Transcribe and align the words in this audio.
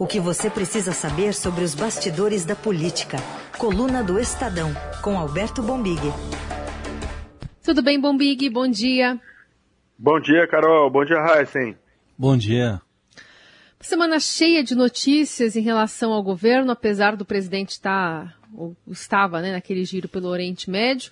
O 0.00 0.06
que 0.06 0.18
você 0.18 0.48
precisa 0.48 0.92
saber 0.92 1.34
sobre 1.34 1.62
os 1.62 1.74
bastidores 1.74 2.46
da 2.46 2.56
política. 2.56 3.18
Coluna 3.58 4.02
do 4.02 4.18
Estadão, 4.18 4.70
com 5.04 5.18
Alberto 5.18 5.62
Bombig. 5.62 6.00
Tudo 7.62 7.82
bem, 7.82 8.00
Bombig? 8.00 8.48
Bom 8.48 8.66
dia. 8.66 9.20
Bom 9.98 10.18
dia, 10.18 10.48
Carol. 10.48 10.90
Bom 10.90 11.04
dia, 11.04 11.18
Heisen. 11.18 11.76
Bom 12.16 12.34
dia. 12.34 12.80
Semana 13.78 14.18
cheia 14.18 14.64
de 14.64 14.74
notícias 14.74 15.54
em 15.54 15.60
relação 15.60 16.14
ao 16.14 16.22
governo, 16.22 16.72
apesar 16.72 17.14
do 17.14 17.26
presidente 17.26 17.72
estar, 17.72 18.38
ou 18.54 18.74
estava, 18.88 19.42
né, 19.42 19.52
naquele 19.52 19.84
giro 19.84 20.08
pelo 20.08 20.28
Oriente 20.28 20.70
Médio. 20.70 21.10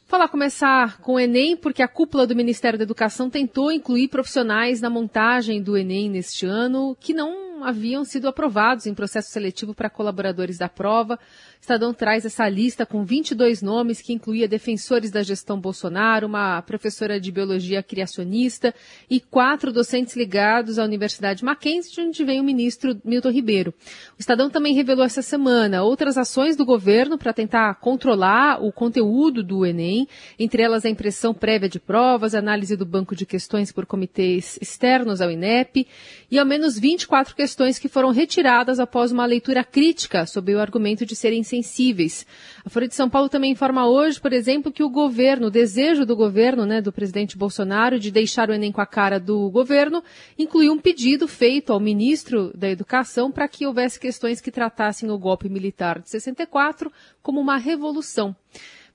Vou 0.00 0.10
falar 0.10 0.28
começar 0.28 0.98
com 0.98 1.14
o 1.14 1.18
Enem, 1.18 1.56
porque 1.56 1.82
a 1.82 1.88
cúpula 1.88 2.26
do 2.26 2.36
Ministério 2.36 2.78
da 2.78 2.84
Educação 2.84 3.30
tentou 3.30 3.72
incluir 3.72 4.08
profissionais 4.08 4.82
na 4.82 4.90
montagem 4.90 5.62
do 5.62 5.74
Enem 5.74 6.10
neste 6.10 6.44
ano 6.44 6.94
que 7.00 7.14
não 7.14 7.45
haviam 7.64 8.04
sido 8.04 8.28
aprovados 8.28 8.86
em 8.86 8.94
processo 8.94 9.30
seletivo 9.30 9.74
para 9.74 9.88
colaboradores 9.88 10.58
da 10.58 10.68
prova. 10.68 11.18
Estadão 11.60 11.92
traz 11.94 12.24
essa 12.24 12.48
lista 12.48 12.84
com 12.84 13.04
22 13.04 13.62
nomes 13.62 14.00
que 14.00 14.12
incluía 14.12 14.46
defensores 14.46 15.10
da 15.10 15.22
gestão 15.22 15.58
Bolsonaro, 15.58 16.26
uma 16.26 16.60
professora 16.62 17.18
de 17.18 17.32
biologia 17.32 17.82
criacionista 17.82 18.74
e 19.08 19.18
quatro 19.18 19.72
docentes 19.72 20.14
ligados 20.14 20.78
à 20.78 20.84
Universidade 20.84 21.44
Mackenzie, 21.44 21.92
de 21.92 22.00
onde 22.02 22.24
vem 22.24 22.40
o 22.40 22.44
ministro 22.44 23.00
Milton 23.04 23.30
Ribeiro. 23.30 23.74
O 24.16 24.20
Estadão 24.20 24.50
também 24.50 24.74
revelou 24.74 25.04
essa 25.04 25.22
semana 25.22 25.82
outras 25.82 26.18
ações 26.18 26.56
do 26.56 26.64
governo 26.64 27.16
para 27.16 27.32
tentar 27.32 27.74
controlar 27.76 28.62
o 28.62 28.70
conteúdo 28.70 29.42
do 29.42 29.64
Enem, 29.64 30.06
entre 30.38 30.62
elas 30.62 30.84
a 30.84 30.90
impressão 30.90 31.32
prévia 31.32 31.68
de 31.68 31.80
provas, 31.80 32.34
análise 32.34 32.76
do 32.76 32.86
banco 32.86 33.16
de 33.16 33.26
questões 33.26 33.72
por 33.72 33.86
comitês 33.86 34.58
externos 34.60 35.20
ao 35.20 35.30
INEP 35.30 35.86
e 36.30 36.38
ao 36.38 36.46
menos 36.46 36.78
24 36.78 37.34
questões 37.34 37.45
que 37.78 37.88
foram 37.88 38.10
retiradas 38.10 38.80
após 38.80 39.12
uma 39.12 39.26
leitura 39.26 39.62
crítica 39.62 40.26
sob 40.26 40.54
o 40.54 40.60
argumento 40.60 41.04
de 41.04 41.14
serem 41.14 41.42
sensíveis. 41.42 42.26
A 42.64 42.70
Folha 42.70 42.88
de 42.88 42.94
São 42.94 43.08
Paulo 43.08 43.28
também 43.28 43.52
informa 43.52 43.86
hoje, 43.86 44.20
por 44.20 44.32
exemplo, 44.32 44.72
que 44.72 44.82
o 44.82 44.88
governo, 44.88 45.46
o 45.46 45.50
desejo 45.50 46.04
do 46.04 46.16
governo, 46.16 46.64
né, 46.64 46.80
do 46.80 46.92
presidente 46.92 47.36
Bolsonaro 47.36 47.98
de 47.98 48.10
deixar 48.10 48.48
o 48.48 48.52
Enem 48.52 48.72
com 48.72 48.80
a 48.80 48.86
cara 48.86 49.20
do 49.20 49.50
governo, 49.50 50.02
incluiu 50.38 50.72
um 50.72 50.78
pedido 50.78 51.28
feito 51.28 51.72
ao 51.72 51.78
ministro 51.78 52.50
da 52.56 52.68
Educação 52.68 53.30
para 53.30 53.46
que 53.46 53.66
houvesse 53.66 54.00
questões 54.00 54.40
que 54.40 54.50
tratassem 54.50 55.10
o 55.10 55.18
golpe 55.18 55.48
militar 55.48 56.00
de 56.00 56.10
64 56.10 56.90
como 57.22 57.40
uma 57.40 57.56
revolução. 57.56 58.34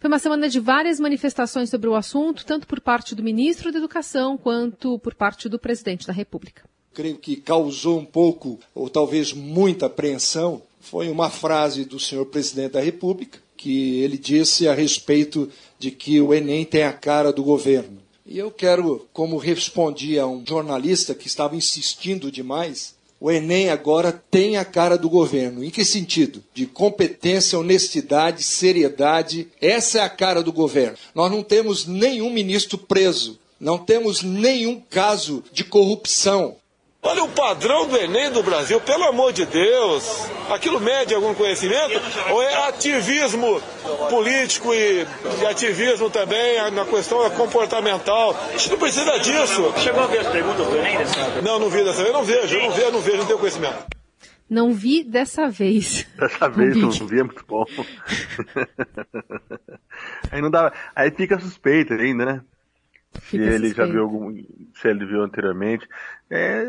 Foi 0.02 0.08
uma 0.08 0.18
semana 0.18 0.50
de 0.50 0.60
várias 0.60 1.00
manifestações 1.00 1.70
sobre 1.70 1.88
o 1.88 1.94
assunto, 1.94 2.44
tanto 2.44 2.66
por 2.66 2.82
parte 2.82 3.14
do 3.14 3.22
ministro 3.22 3.72
da 3.72 3.78
Educação 3.78 4.36
quanto 4.36 4.98
por 4.98 5.14
parte 5.14 5.48
do 5.48 5.60
presidente 5.60 6.08
da 6.08 6.14
República. 6.14 6.64
Creio 6.94 7.18
que 7.18 7.36
causou 7.36 8.00
um 8.00 8.06
pouco, 8.06 8.60
ou 8.76 8.90
talvez 8.90 9.34
muita 9.34 9.86
apreensão, 9.86 10.62
foi 10.80 11.10
uma 11.10 11.30
frase 11.30 11.86
do 11.86 12.00
senhor 12.00 12.26
presidente 12.26 12.74
da 12.74 12.82
República, 12.82 13.40
que 13.56 14.02
ele 14.02 14.18
disse 14.18 14.68
a 14.68 14.74
respeito 14.74 15.50
de 15.78 15.92
que 15.92 16.20
o 16.20 16.34
Enem 16.34 16.66
tem 16.66 16.84
a 16.84 16.92
cara 16.92 17.32
do 17.32 17.44
governo. 17.44 18.00
E 18.26 18.38
eu 18.38 18.50
quero, 18.50 19.08
como 19.14 19.38
respondi 19.38 20.18
a 20.18 20.26
um 20.26 20.44
jornalista 20.46 21.14
que 21.14 21.28
estava 21.28 21.56
insistindo 21.56 22.32
demais, 22.32 22.96
o 23.20 23.30
Enem 23.30 23.70
agora 23.70 24.12
tem 24.32 24.58
a 24.58 24.66
cara 24.66 24.98
do 24.98 25.08
governo. 25.08 25.64
Em 25.64 25.70
que 25.70 25.86
sentido? 25.86 26.44
De 26.56 26.66
competência, 26.66 27.60
honestidade, 27.60 28.42
seriedade. 28.42 29.48
Essa 29.62 30.00
é 30.00 30.02
a 30.02 30.10
cara 30.10 30.42
do 30.42 30.52
governo. 30.52 30.98
Nós 31.14 31.32
não 31.32 31.44
temos 31.44 31.86
nenhum 31.86 32.32
ministro 32.32 32.80
preso. 32.80 33.40
Não 33.60 33.78
temos 33.78 34.24
nenhum 34.24 34.82
caso 34.90 35.44
de 35.54 35.64
corrupção. 35.64 36.56
Olha 37.04 37.24
o 37.24 37.30
padrão 37.30 37.88
do 37.88 37.98
Enem 37.98 38.32
do 38.32 38.44
Brasil, 38.44 38.80
pelo 38.80 39.06
amor 39.06 39.34
de 39.34 39.44
Deus. 39.44 40.30
Aquilo 40.52 40.80
mede 40.80 41.16
algum 41.16 41.34
conhecimento? 41.34 42.00
Ou 42.30 42.44
é 42.44 42.68
ativismo 42.68 43.60
político 44.08 44.72
e, 44.72 45.08
e 45.42 45.46
ativismo 45.48 46.12
também 46.12 46.60
na 46.72 46.86
questão 46.86 47.28
comportamental? 47.32 48.36
A 48.50 48.52
gente 48.52 48.70
não 48.70 48.78
precisa 48.78 49.18
disso. 49.18 49.74
Chegou 49.78 50.04
a 50.04 50.08
ver 50.08 50.20
as 50.20 50.28
perguntas 50.28 50.68
do 50.68 50.78
Enem 50.78 50.98
dessa 51.00 51.30
vez? 51.32 51.44
Não, 51.44 51.60
não 51.60 51.70
vi 51.72 51.84
dessa 51.84 52.04
vez. 52.04 52.08
Eu 52.08 52.14
não 52.14 52.24
vejo, 52.24 52.56
eu 52.56 52.62
não 52.62 52.72
vejo, 52.72 52.92
não 52.92 53.02
vejo, 53.02 53.18
não 53.18 53.26
tenho 53.26 53.40
conhecimento. 53.40 53.86
Não 54.48 54.72
vi 54.72 55.04
dessa 55.04 55.50
vez. 55.50 56.06
Dessa 56.16 56.50
vez 56.50 56.76
não 56.76 56.92
vi, 56.92 57.20
é 57.20 57.24
muito 57.24 57.44
bom. 57.48 57.66
aí 60.30 60.40
não 60.40 60.52
dá. 60.52 60.72
Aí 60.96 61.10
fica 61.10 61.40
suspeito 61.40 61.94
ainda, 61.94 62.26
né? 62.26 62.42
Se 63.20 63.38
ele 63.38 63.74
já 63.74 63.86
viu 63.86 64.04
algum, 64.04 64.34
se 64.74 64.88
ele 64.88 65.06
viu 65.06 65.22
anteriormente. 65.22 65.88
É, 66.30 66.66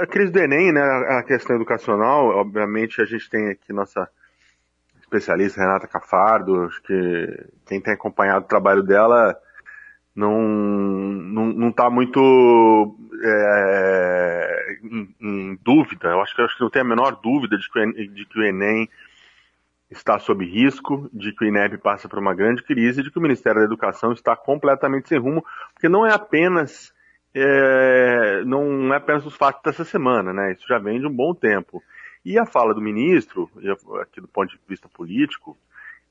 a 0.00 0.06
crise 0.06 0.32
do 0.32 0.38
Enem, 0.40 0.72
né, 0.72 0.80
a 0.80 1.22
questão 1.22 1.56
educacional, 1.56 2.28
obviamente 2.28 3.00
a 3.00 3.04
gente 3.04 3.30
tem 3.30 3.48
aqui 3.48 3.72
nossa 3.72 4.08
especialista 5.00 5.60
Renata 5.60 5.86
Cafardo, 5.86 6.64
acho 6.64 6.82
que 6.82 7.46
quem 7.66 7.80
tem 7.80 7.94
acompanhado 7.94 8.44
o 8.44 8.48
trabalho 8.48 8.82
dela 8.82 9.38
não 10.14 10.42
não, 10.42 11.46
não 11.46 11.72
tá 11.72 11.88
muito 11.88 12.96
é, 13.22 14.78
em, 14.82 15.14
em, 15.20 15.58
dúvida, 15.62 16.08
eu 16.08 16.20
acho 16.20 16.34
que, 16.34 16.42
acho 16.42 16.56
que 16.56 16.62
não 16.62 16.70
tem 16.70 16.82
a 16.82 16.84
menor 16.84 17.20
dúvida 17.22 17.56
de 17.56 17.70
que, 17.70 18.08
de 18.08 18.26
que 18.26 18.38
o 18.38 18.42
Enem 18.42 18.88
está 19.90 20.18
sob 20.18 20.44
risco, 20.44 21.08
de 21.12 21.32
que 21.32 21.44
o 21.44 21.48
INEP 21.48 21.78
passa 21.78 22.08
por 22.08 22.18
uma 22.18 22.34
grande 22.34 22.62
crise, 22.62 23.02
de 23.02 23.10
que 23.10 23.18
o 23.18 23.22
Ministério 23.22 23.60
da 23.60 23.66
Educação 23.66 24.12
está 24.12 24.36
completamente 24.36 25.08
sem 25.08 25.18
rumo, 25.18 25.44
porque 25.72 25.88
não 25.88 26.06
é 26.06 26.12
apenas 26.12 26.92
é, 27.34 28.42
não 28.44 28.92
é 28.92 28.96
apenas 28.96 29.24
os 29.24 29.34
fatos 29.34 29.62
dessa 29.62 29.84
semana, 29.84 30.32
né? 30.32 30.52
Isso 30.52 30.66
já 30.68 30.78
vem 30.78 31.00
de 31.00 31.06
um 31.06 31.14
bom 31.14 31.34
tempo. 31.34 31.82
E 32.24 32.38
a 32.38 32.44
fala 32.44 32.74
do 32.74 32.80
ministro, 32.80 33.50
aqui 34.02 34.20
do 34.20 34.28
ponto 34.28 34.50
de 34.50 34.60
vista 34.68 34.88
político, 34.88 35.56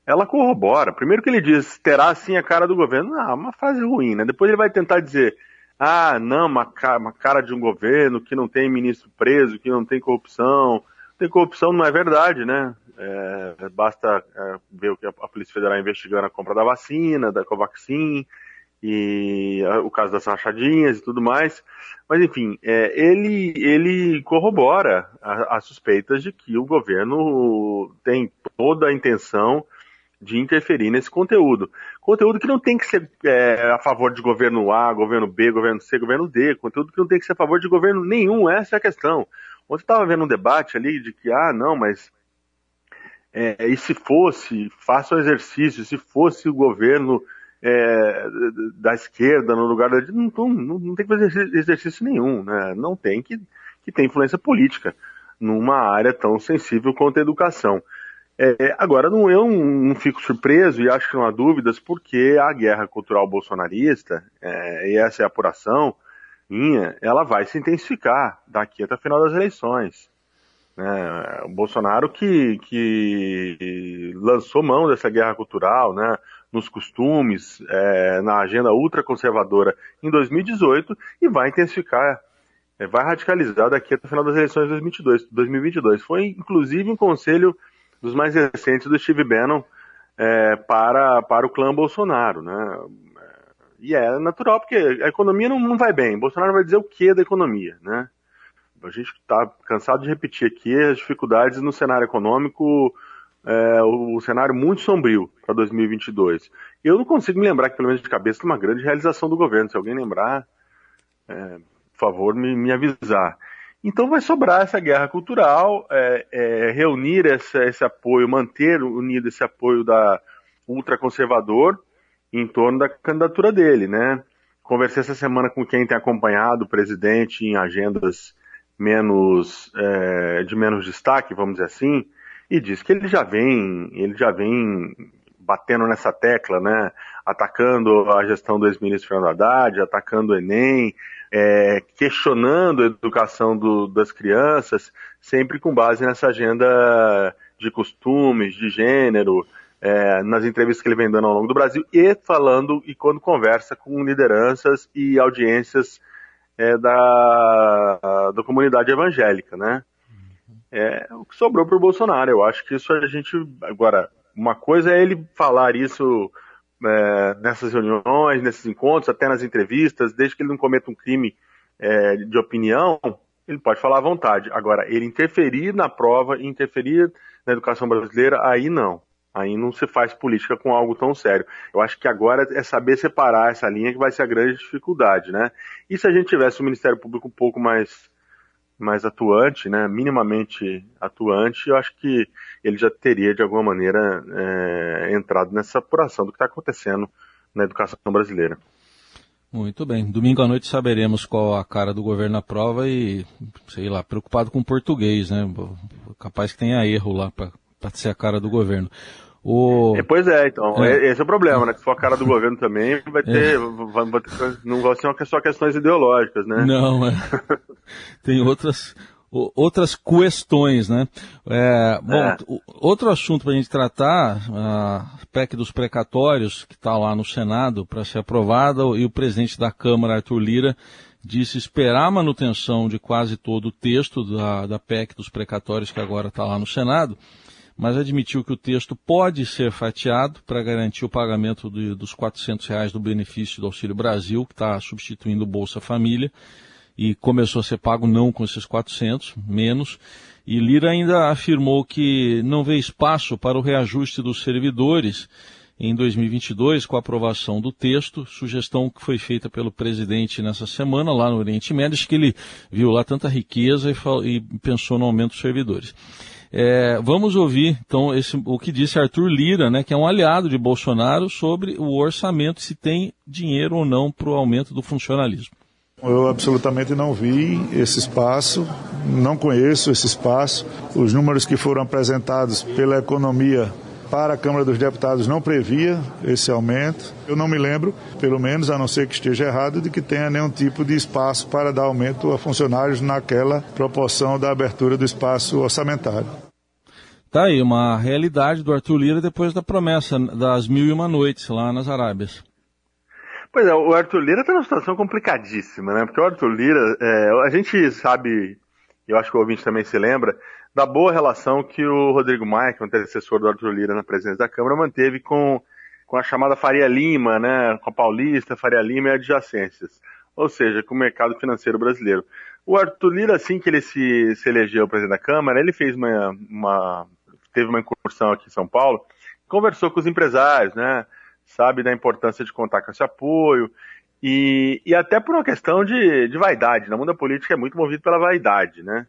ela 0.06 0.26
corrobora. 0.26 0.92
Primeiro 0.92 1.22
que 1.22 1.28
ele 1.28 1.40
diz, 1.40 1.78
terá 1.78 2.14
sim 2.14 2.36
a 2.36 2.42
cara 2.42 2.66
do 2.66 2.74
governo. 2.74 3.14
Ah, 3.14 3.34
uma 3.34 3.52
frase 3.52 3.84
ruim, 3.84 4.14
né? 4.14 4.24
Depois 4.24 4.48
ele 4.48 4.56
vai 4.56 4.70
tentar 4.70 5.00
dizer, 5.00 5.36
ah, 5.78 6.18
não, 6.18 6.46
uma 6.46 6.64
cara, 6.64 6.98
uma 6.98 7.12
cara 7.12 7.40
de 7.40 7.52
um 7.54 7.60
governo 7.60 8.20
que 8.20 8.34
não 8.34 8.48
tem 8.48 8.70
ministro 8.70 9.10
preso, 9.16 9.58
que 9.58 9.70
não 9.70 9.84
tem 9.84 10.00
corrupção. 10.00 10.82
Tem 11.18 11.28
corrupção 11.28 11.72
não 11.72 11.84
é 11.84 11.92
verdade, 11.92 12.44
né? 12.44 12.74
É, 13.00 13.68
basta 13.68 14.24
é, 14.34 14.56
ver 14.72 14.90
o 14.90 14.96
que 14.96 15.06
a 15.06 15.12
Polícia 15.12 15.54
Federal 15.54 15.78
investigando 15.78 16.26
a 16.26 16.30
compra 16.30 16.54
da 16.54 16.64
vacina, 16.64 17.30
da 17.30 17.44
Covaxin, 17.44 18.26
e 18.82 19.62
o 19.84 19.90
caso 19.90 20.12
das 20.12 20.24
rachadinhas 20.24 20.98
e 20.98 21.02
tudo 21.02 21.20
mais. 21.20 21.62
Mas, 22.08 22.20
enfim, 22.20 22.58
é, 22.62 22.92
ele, 23.00 23.52
ele 23.56 24.22
corrobora 24.22 25.08
as 25.20 25.64
suspeitas 25.64 26.22
de 26.22 26.32
que 26.32 26.56
o 26.56 26.64
governo 26.64 27.94
tem 28.04 28.32
toda 28.56 28.86
a 28.86 28.92
intenção 28.92 29.64
de 30.20 30.38
interferir 30.38 30.90
nesse 30.90 31.10
conteúdo. 31.10 31.70
Conteúdo 32.00 32.40
que 32.40 32.46
não 32.46 32.58
tem 32.58 32.76
que 32.76 32.86
ser 32.86 33.08
é, 33.24 33.70
a 33.70 33.78
favor 33.78 34.12
de 34.12 34.20
governo 34.20 34.72
A, 34.72 34.92
governo 34.92 35.26
B, 35.26 35.50
governo 35.52 35.80
C, 35.80 35.98
governo 35.98 36.26
D. 36.26 36.56
Conteúdo 36.56 36.92
que 36.92 36.98
não 36.98 37.06
tem 37.06 37.18
que 37.18 37.26
ser 37.26 37.32
a 37.32 37.36
favor 37.36 37.60
de 37.60 37.68
governo 37.68 38.04
nenhum. 38.04 38.50
Essa 38.50 38.76
é 38.76 38.78
a 38.78 38.80
questão. 38.80 39.26
Ontem 39.68 39.82
estava 39.82 40.06
vendo 40.06 40.24
um 40.24 40.28
debate 40.28 40.76
ali 40.76 41.00
de 41.00 41.12
que, 41.12 41.30
ah, 41.30 41.52
não, 41.52 41.76
mas 41.76 42.10
é, 43.40 43.68
e 43.68 43.76
se 43.76 43.94
fosse, 43.94 44.68
faça 44.80 45.14
um 45.14 45.20
exercício, 45.20 45.84
se 45.84 45.96
fosse 45.96 46.48
o 46.48 46.54
governo 46.54 47.22
é, 47.62 48.26
da 48.74 48.94
esquerda 48.94 49.54
no 49.54 49.64
lugar 49.64 49.88
da 49.90 50.00
não, 50.12 50.32
não, 50.48 50.78
não 50.78 50.94
tem 50.96 51.06
que 51.06 51.16
fazer 51.16 51.54
exercício 51.54 52.04
nenhum, 52.04 52.42
né? 52.42 52.74
Não 52.74 52.96
tem 52.96 53.22
que, 53.22 53.40
que 53.84 53.92
ter 53.92 54.04
influência 54.04 54.36
política 54.36 54.92
numa 55.38 55.76
área 55.76 56.12
tão 56.12 56.36
sensível 56.40 56.92
quanto 56.92 57.18
a 57.18 57.22
educação. 57.22 57.80
É, 58.36 58.74
agora, 58.76 59.08
não, 59.08 59.30
eu 59.30 59.48
não, 59.48 59.94
fico 59.94 60.20
surpreso 60.20 60.82
e 60.82 60.90
acho 60.90 61.08
que 61.08 61.16
não 61.16 61.24
há 61.24 61.30
dúvidas, 61.30 61.78
porque 61.78 62.36
a 62.40 62.52
guerra 62.52 62.88
cultural 62.88 63.28
bolsonarista, 63.28 64.24
é, 64.42 64.90
e 64.90 64.96
essa 64.96 65.22
é 65.22 65.24
a 65.24 65.28
apuração 65.28 65.94
minha, 66.50 66.96
ela 67.00 67.22
vai 67.22 67.44
se 67.44 67.56
intensificar 67.56 68.40
daqui 68.48 68.82
até 68.82 68.96
o 68.96 68.98
final 68.98 69.22
das 69.22 69.32
eleições. 69.32 70.10
Né? 70.78 71.42
O 71.44 71.48
Bolsonaro 71.48 72.08
que, 72.08 72.56
que 72.58 74.12
lançou 74.14 74.62
mão 74.62 74.88
dessa 74.88 75.10
guerra 75.10 75.34
cultural, 75.34 75.92
né? 75.92 76.16
nos 76.52 76.68
costumes, 76.68 77.60
é, 77.68 78.22
na 78.22 78.38
agenda 78.38 78.72
ultraconservadora 78.72 79.76
em 80.00 80.08
2018 80.08 80.96
e 81.20 81.28
vai 81.28 81.48
intensificar, 81.48 82.20
é, 82.78 82.86
vai 82.86 83.04
radicalizar 83.04 83.68
daqui 83.68 83.92
até 83.92 84.06
o 84.06 84.08
final 84.08 84.24
das 84.24 84.36
eleições 84.36 84.64
de 84.64 84.68
2022. 84.68 85.28
2022. 85.32 86.02
Foi 86.02 86.26
inclusive 86.26 86.88
um 86.88 86.96
conselho 86.96 87.56
dos 88.00 88.14
mais 88.14 88.36
recentes 88.36 88.86
do 88.86 88.96
Steve 88.96 89.24
Bannon 89.24 89.64
é, 90.16 90.54
para, 90.54 91.20
para 91.22 91.44
o 91.44 91.50
clã 91.50 91.74
Bolsonaro. 91.74 92.40
Né? 92.40 92.78
E 93.80 93.96
é 93.96 94.16
natural, 94.20 94.60
porque 94.60 94.76
a 94.76 95.08
economia 95.08 95.48
não, 95.48 95.58
não 95.58 95.76
vai 95.76 95.92
bem. 95.92 96.16
Bolsonaro 96.16 96.52
vai 96.52 96.62
dizer 96.62 96.76
o 96.76 96.84
que 96.84 97.12
da 97.12 97.22
economia, 97.22 97.76
né? 97.82 98.08
A 98.82 98.90
gente 98.90 99.12
está 99.12 99.46
cansado 99.64 100.02
de 100.02 100.08
repetir 100.08 100.48
aqui 100.48 100.74
as 100.74 100.98
dificuldades 100.98 101.60
no 101.60 101.72
cenário 101.72 102.04
econômico, 102.04 102.94
é, 103.44 103.82
o, 103.82 104.16
o, 104.16 104.20
cenário 104.20 104.54
muito 104.54 104.82
sombrio 104.82 105.30
para 105.44 105.54
2022. 105.54 106.50
Eu 106.82 106.98
não 106.98 107.04
consigo 107.04 107.40
me 107.40 107.48
lembrar 107.48 107.70
que, 107.70 107.76
pelo 107.76 107.88
menos 107.88 108.02
de 108.02 108.08
cabeça, 108.08 108.44
uma 108.44 108.58
grande 108.58 108.82
realização 108.82 109.28
do 109.28 109.36
governo. 109.36 109.70
Se 109.70 109.76
alguém 109.76 109.94
lembrar, 109.94 110.46
é, 111.28 111.58
por 111.92 111.98
favor, 111.98 112.34
me, 112.34 112.54
me 112.54 112.72
avisar. 112.72 113.38
Então 113.82 114.08
vai 114.08 114.20
sobrar 114.20 114.62
essa 114.62 114.80
guerra 114.80 115.08
cultural, 115.08 115.86
é, 115.90 116.26
é, 116.32 116.70
reunir 116.72 117.26
essa, 117.26 117.64
esse 117.64 117.84
apoio, 117.84 118.28
manter 118.28 118.82
unido 118.82 119.28
esse 119.28 119.42
apoio 119.42 119.84
da 119.84 120.20
ultraconservador 120.66 121.78
em 122.32 122.46
torno 122.46 122.78
da 122.78 122.88
candidatura 122.88 123.52
dele, 123.52 123.86
né? 123.86 124.22
Conversei 124.62 125.00
essa 125.00 125.14
semana 125.14 125.48
com 125.48 125.64
quem 125.64 125.86
tem 125.86 125.96
acompanhado 125.96 126.64
o 126.64 126.68
presidente 126.68 127.46
em 127.46 127.56
agendas 127.56 128.34
menos 128.78 129.70
é, 129.76 130.44
de 130.44 130.54
menos 130.54 130.84
destaque, 130.84 131.34
vamos 131.34 131.54
dizer 131.54 131.66
assim, 131.66 132.06
e 132.50 132.60
diz 132.60 132.82
que 132.82 132.92
ele 132.92 133.08
já 133.08 133.22
vem, 133.22 133.90
ele 133.92 134.16
já 134.16 134.30
vem 134.30 134.94
batendo 135.38 135.86
nessa 135.86 136.12
tecla, 136.12 136.60
né? 136.60 136.92
Atacando 137.24 138.10
a 138.10 138.24
gestão 138.26 138.58
do 138.58 138.66
ex-ministro 138.66 139.08
Fernando 139.08 139.30
Haddad, 139.30 139.80
atacando 139.80 140.32
o 140.32 140.36
Enem, 140.36 140.94
é, 141.32 141.82
questionando 141.96 142.82
a 142.82 142.86
educação 142.86 143.56
do, 143.56 143.86
das 143.86 144.12
crianças, 144.12 144.92
sempre 145.20 145.58
com 145.58 145.74
base 145.74 146.04
nessa 146.04 146.28
agenda 146.28 147.34
de 147.58 147.70
costumes, 147.70 148.54
de 148.54 148.68
gênero, 148.68 149.46
é, 149.80 150.22
nas 150.22 150.44
entrevistas 150.44 150.82
que 150.82 150.88
ele 150.88 150.96
vem 150.96 151.10
dando 151.10 151.26
ao 151.26 151.34
longo 151.34 151.46
do 151.46 151.54
Brasil 151.54 151.84
e 151.92 152.14
falando 152.14 152.82
e 152.86 152.94
quando 152.94 153.20
conversa 153.20 153.76
com 153.76 154.04
lideranças 154.04 154.88
e 154.94 155.18
audiências 155.18 156.00
é, 156.58 156.76
da, 156.76 158.32
da 158.34 158.42
comunidade 158.42 158.90
evangélica, 158.90 159.56
né? 159.56 159.82
É 160.70 161.06
o 161.12 161.24
que 161.24 161.36
sobrou 161.36 161.64
para 161.64 161.76
o 161.76 161.80
Bolsonaro. 161.80 162.30
Eu 162.30 162.42
acho 162.44 162.66
que 162.66 162.74
isso 162.74 162.92
a 162.92 163.06
gente 163.06 163.34
agora 163.62 164.10
uma 164.36 164.54
coisa 164.54 164.92
é 164.92 165.02
ele 165.02 165.24
falar 165.34 165.74
isso 165.74 166.30
é, 166.84 167.34
nessas 167.40 167.72
reuniões, 167.72 168.42
nesses 168.42 168.66
encontros, 168.66 169.08
até 169.08 169.28
nas 169.28 169.42
entrevistas, 169.42 170.12
desde 170.12 170.36
que 170.36 170.42
ele 170.42 170.50
não 170.50 170.56
cometa 170.56 170.90
um 170.90 170.94
crime 170.94 171.34
é, 171.78 172.16
de 172.16 172.38
opinião, 172.38 173.00
ele 173.46 173.58
pode 173.58 173.80
falar 173.80 173.98
à 173.98 174.02
vontade. 174.02 174.50
Agora, 174.52 174.86
ele 174.88 175.04
interferir 175.04 175.74
na 175.74 175.88
prova, 175.88 176.40
interferir 176.40 177.12
na 177.46 177.52
educação 177.52 177.88
brasileira, 177.88 178.46
aí 178.46 178.68
não. 178.68 179.00
Aí 179.38 179.56
não 179.56 179.70
se 179.70 179.86
faz 179.86 180.12
política 180.12 180.56
com 180.56 180.74
algo 180.74 180.94
tão 180.94 181.14
sério. 181.14 181.46
Eu 181.72 181.80
acho 181.80 181.98
que 181.98 182.08
agora 182.08 182.46
é 182.50 182.62
saber 182.62 182.96
separar 182.96 183.52
essa 183.52 183.68
linha 183.68 183.92
que 183.92 183.98
vai 183.98 184.10
ser 184.10 184.22
a 184.22 184.26
grande 184.26 184.58
dificuldade, 184.58 185.30
né? 185.30 185.50
E 185.88 185.96
se 185.96 186.06
a 186.08 186.12
gente 186.12 186.28
tivesse 186.28 186.60
o 186.60 186.64
Ministério 186.64 186.98
Público 186.98 187.28
um 187.28 187.30
pouco 187.30 187.60
mais 187.60 188.10
mais 188.78 189.04
atuante, 189.04 189.68
né, 189.68 189.88
minimamente 189.88 190.86
atuante, 191.00 191.68
eu 191.68 191.76
acho 191.76 191.92
que 191.96 192.28
ele 192.62 192.76
já 192.76 192.88
teria, 192.88 193.34
de 193.34 193.42
alguma 193.42 193.60
maneira, 193.60 194.24
é, 194.30 195.16
entrado 195.16 195.52
nessa 195.52 195.80
apuração 195.80 196.24
do 196.24 196.30
que 196.30 196.36
está 196.36 196.44
acontecendo 196.44 197.10
na 197.52 197.64
educação 197.64 197.98
brasileira. 198.06 198.56
Muito 199.50 199.84
bem. 199.84 200.08
Domingo 200.08 200.42
à 200.42 200.46
noite 200.46 200.68
saberemos 200.68 201.26
qual 201.26 201.56
a 201.56 201.64
cara 201.64 201.92
do 201.92 202.02
governo 202.02 202.34
na 202.34 202.42
prova 202.42 202.86
e, 202.86 203.26
sei 203.66 203.88
lá, 203.88 204.04
preocupado 204.04 204.50
com 204.50 204.60
o 204.60 204.64
português, 204.64 205.30
né? 205.30 205.50
Capaz 206.18 206.52
que 206.52 206.58
tenha 206.58 206.86
erro 206.86 207.12
lá 207.12 207.32
para 207.32 207.50
ser 207.94 208.10
a 208.10 208.14
cara 208.14 208.38
do 208.38 208.50
governo. 208.50 208.90
O... 209.42 209.94
É, 209.96 210.02
pois 210.02 210.26
é, 210.26 210.48
então, 210.48 210.84
é. 210.84 211.10
esse 211.10 211.20
é 211.20 211.24
o 211.24 211.26
problema, 211.26 211.64
né? 211.64 211.72
Se 211.74 211.82
for 211.82 211.92
a 211.92 211.96
cara 211.96 212.16
do 212.16 212.26
governo 212.26 212.56
também, 212.56 213.00
vai 213.10 213.22
ter, 213.22 213.54
é. 213.54 213.58
vai, 213.58 214.04
vai 214.04 214.20
ter 214.20 214.58
não 214.64 214.82
vai 214.82 214.96
ser 214.96 215.26
só 215.26 215.40
questões 215.40 215.76
ideológicas, 215.76 216.46
né? 216.46 216.64
Não, 216.66 217.06
é. 217.06 217.12
tem 218.22 218.40
outras, 218.42 218.94
outras 219.30 219.94
questões, 219.94 220.88
né? 220.88 221.06
É, 221.48 222.00
bom, 222.02 222.14
é. 222.14 222.36
outro 222.80 223.10
assunto 223.10 223.44
para 223.44 223.52
a 223.52 223.56
gente 223.56 223.70
tratar, 223.70 224.40
a 224.52 225.18
PEC 225.32 225.56
dos 225.56 225.70
precatórios, 225.70 226.64
que 226.64 226.74
está 226.74 226.96
lá 226.98 227.14
no 227.14 227.24
Senado 227.24 227.86
para 227.86 228.04
ser 228.04 228.18
aprovada, 228.18 228.82
e 228.96 229.04
o 229.04 229.10
presidente 229.10 229.58
da 229.58 229.70
Câmara, 229.70 230.16
Arthur 230.16 230.40
Lira, 230.40 230.76
disse 231.24 231.58
esperar 231.58 232.06
a 232.06 232.10
manutenção 232.10 232.88
de 232.88 232.98
quase 232.98 233.36
todo 233.36 233.68
o 233.68 233.72
texto 233.72 234.24
da, 234.24 234.66
da 234.66 234.78
PEC 234.78 235.14
dos 235.14 235.28
precatórios, 235.28 235.92
que 235.92 236.00
agora 236.00 236.28
está 236.28 236.44
lá 236.44 236.58
no 236.58 236.66
Senado, 236.66 237.16
mas 237.78 237.96
admitiu 237.96 238.42
que 238.42 238.52
o 238.52 238.56
texto 238.56 238.96
pode 238.96 239.46
ser 239.46 239.70
fatiado 239.70 240.40
para 240.44 240.64
garantir 240.64 241.04
o 241.04 241.08
pagamento 241.08 241.70
de, 241.70 241.94
dos 241.94 242.12
400 242.12 242.66
reais 242.66 242.90
do 242.90 242.98
benefício 242.98 243.60
do 243.60 243.66
Auxílio 243.66 243.94
Brasil, 243.94 244.44
que 244.44 244.52
está 244.52 244.80
substituindo 244.80 245.44
o 245.44 245.46
Bolsa 245.46 245.80
Família, 245.80 246.32
e 246.98 247.14
começou 247.14 247.60
a 247.60 247.62
ser 247.62 247.78
pago 247.78 248.08
não 248.08 248.32
com 248.32 248.42
esses 248.42 248.66
400, 248.66 249.34
menos. 249.46 249.96
E 250.44 250.58
Lira 250.58 250.90
ainda 250.90 251.30
afirmou 251.30 251.84
que 251.84 252.42
não 252.42 252.64
vê 252.64 252.76
espaço 252.76 253.38
para 253.38 253.56
o 253.56 253.60
reajuste 253.60 254.20
dos 254.20 254.42
servidores 254.42 255.28
em 255.78 255.94
2022 255.94 256.84
com 256.84 256.96
a 256.96 256.98
aprovação 256.98 257.60
do 257.60 257.70
texto, 257.70 258.26
sugestão 258.26 258.90
que 258.90 259.00
foi 259.00 259.16
feita 259.16 259.48
pelo 259.48 259.70
presidente 259.70 260.42
nessa 260.42 260.66
semana 260.66 261.12
lá 261.12 261.30
no 261.30 261.36
Oriente 261.36 261.72
Médio, 261.72 262.08
que 262.08 262.16
ele 262.16 262.34
viu 262.72 262.90
lá 262.90 263.04
tanta 263.04 263.28
riqueza 263.28 263.92
e, 263.92 264.28
e 264.28 264.40
pensou 264.58 264.98
no 264.98 265.04
aumento 265.04 265.30
dos 265.30 265.40
servidores. 265.40 265.94
É, 266.52 266.98
vamos 267.02 267.36
ouvir, 267.36 267.78
então, 267.86 268.14
esse, 268.14 268.40
o 268.44 268.58
que 268.58 268.72
disse 268.72 268.98
Arthur 268.98 269.28
Lira, 269.28 269.70
né, 269.70 269.82
que 269.82 269.92
é 269.92 269.96
um 269.96 270.06
aliado 270.06 270.48
de 270.48 270.56
Bolsonaro, 270.56 271.28
sobre 271.28 271.76
o 271.78 271.98
orçamento, 271.98 272.60
se 272.60 272.74
tem 272.74 273.12
dinheiro 273.26 273.76
ou 273.76 273.84
não 273.84 274.10
para 274.10 274.30
o 274.30 274.34
aumento 274.34 274.72
do 274.72 274.82
funcionalismo. 274.82 275.54
Eu 276.02 276.28
absolutamente 276.28 276.94
não 276.94 277.12
vi 277.12 277.60
esse 277.72 277.98
espaço, 277.98 278.66
não 279.04 279.36
conheço 279.36 279.90
esse 279.90 280.06
espaço. 280.06 280.64
Os 280.94 281.12
números 281.12 281.44
que 281.44 281.56
foram 281.56 281.82
apresentados 281.82 282.62
pela 282.62 282.98
economia 282.98 283.72
para 284.10 284.34
a 284.34 284.36
Câmara 284.36 284.64
dos 284.64 284.78
Deputados 284.78 285.26
não 285.26 285.40
previa 285.40 285.98
esse 286.24 286.50
aumento. 286.50 287.14
Eu 287.26 287.36
não 287.36 287.48
me 287.48 287.58
lembro, 287.58 287.94
pelo 288.20 288.38
menos, 288.38 288.70
a 288.70 288.78
não 288.78 288.88
ser 288.88 289.06
que 289.06 289.14
esteja 289.14 289.46
errado, 289.46 289.80
de 289.80 289.90
que 289.90 290.02
tenha 290.02 290.30
nenhum 290.30 290.50
tipo 290.50 290.84
de 290.84 290.94
espaço 290.94 291.48
para 291.48 291.72
dar 291.72 291.82
aumento 291.82 292.32
a 292.32 292.38
funcionários 292.38 293.00
naquela 293.00 293.62
proporção 293.74 294.38
da 294.38 294.50
abertura 294.50 294.96
do 294.96 295.04
espaço 295.04 295.60
orçamentário. 295.60 296.26
Tá 297.30 297.44
aí 297.44 297.60
uma 297.60 297.98
realidade 297.98 298.62
do 298.62 298.72
Arthur 298.72 298.96
Lira 298.96 299.20
depois 299.20 299.52
da 299.52 299.62
promessa 299.62 300.18
das 300.18 300.66
mil 300.66 300.86
e 300.86 300.92
uma 300.92 301.06
noites 301.06 301.48
lá 301.48 301.72
nas 301.72 301.86
Arábias. 301.86 302.42
Pois 303.52 303.66
é, 303.66 303.74
o 303.74 303.92
Arthur 303.92 304.20
Lira 304.20 304.40
está 304.40 304.52
numa 304.52 304.62
situação 304.62 304.96
complicadíssima, 304.96 305.92
né? 305.92 306.06
Porque 306.06 306.20
o 306.20 306.24
Arthur 306.24 306.48
Lira, 306.48 306.96
é, 307.00 307.30
a 307.46 307.50
gente 307.50 307.90
sabe, 307.92 308.56
eu 309.06 309.18
acho 309.18 309.30
que 309.30 309.36
o 309.36 309.40
ouvinte 309.40 309.64
também 309.64 309.84
se 309.84 309.98
lembra, 309.98 310.36
da 310.74 310.86
boa 310.86 311.12
relação 311.12 311.62
que 311.62 311.84
o 311.84 312.12
Rodrigo 312.12 312.46
Maia, 312.46 312.72
que 312.72 312.82
é 312.82 312.84
o 312.84 312.86
antecessor 312.86 313.40
do 313.40 313.48
Arthur 313.48 313.72
Lira 313.72 313.94
na 313.94 314.02
presidência 314.02 314.38
da 314.38 314.48
Câmara, 314.48 314.76
manteve 314.76 315.20
com, 315.20 315.60
com 316.06 316.16
a 316.16 316.22
chamada 316.22 316.56
Faria 316.56 316.86
Lima, 316.86 317.38
né, 317.38 317.78
com 317.82 317.90
a 317.90 317.92
Paulista, 317.92 318.56
Faria 318.56 318.80
Lima 318.80 319.08
e 319.08 319.12
adjacências, 319.12 320.00
ou 320.36 320.48
seja, 320.48 320.82
com 320.82 320.94
o 320.94 320.98
mercado 320.98 321.38
financeiro 321.38 321.78
brasileiro. 321.78 322.24
O 322.64 322.76
Arthur 322.76 323.10
Lira, 323.10 323.36
assim 323.36 323.58
que 323.58 323.68
ele 323.68 323.80
se, 323.80 324.36
se 324.36 324.48
elegeu 324.48 324.86
presidente 324.86 325.10
da 325.10 325.18
Câmara, 325.18 325.58
ele 325.58 325.72
fez 325.72 325.96
uma, 325.96 326.30
uma, 326.50 327.06
teve 327.52 327.68
uma 327.68 327.80
incursão 327.80 328.32
aqui 328.32 328.46
em 328.46 328.52
São 328.52 328.66
Paulo, 328.66 329.04
conversou 329.48 329.90
com 329.90 330.00
os 330.00 330.06
empresários, 330.06 330.74
né, 330.74 331.06
sabe 331.44 331.82
da 331.82 331.92
importância 331.92 332.44
de 332.44 332.52
contar 332.52 332.82
com 332.82 332.90
esse 332.90 333.02
apoio, 333.02 333.70
e, 334.22 334.82
e 334.84 334.94
até 334.94 335.18
por 335.18 335.34
uma 335.34 335.44
questão 335.44 335.84
de, 335.84 336.28
de 336.28 336.38
vaidade, 336.38 336.90
na 336.90 336.96
mundo 336.96 337.06
da 337.06 337.14
política 337.14 337.54
é 337.54 337.56
muito 337.56 337.76
movido 337.76 338.02
pela 338.02 338.18
vaidade, 338.18 338.82
né, 338.82 339.06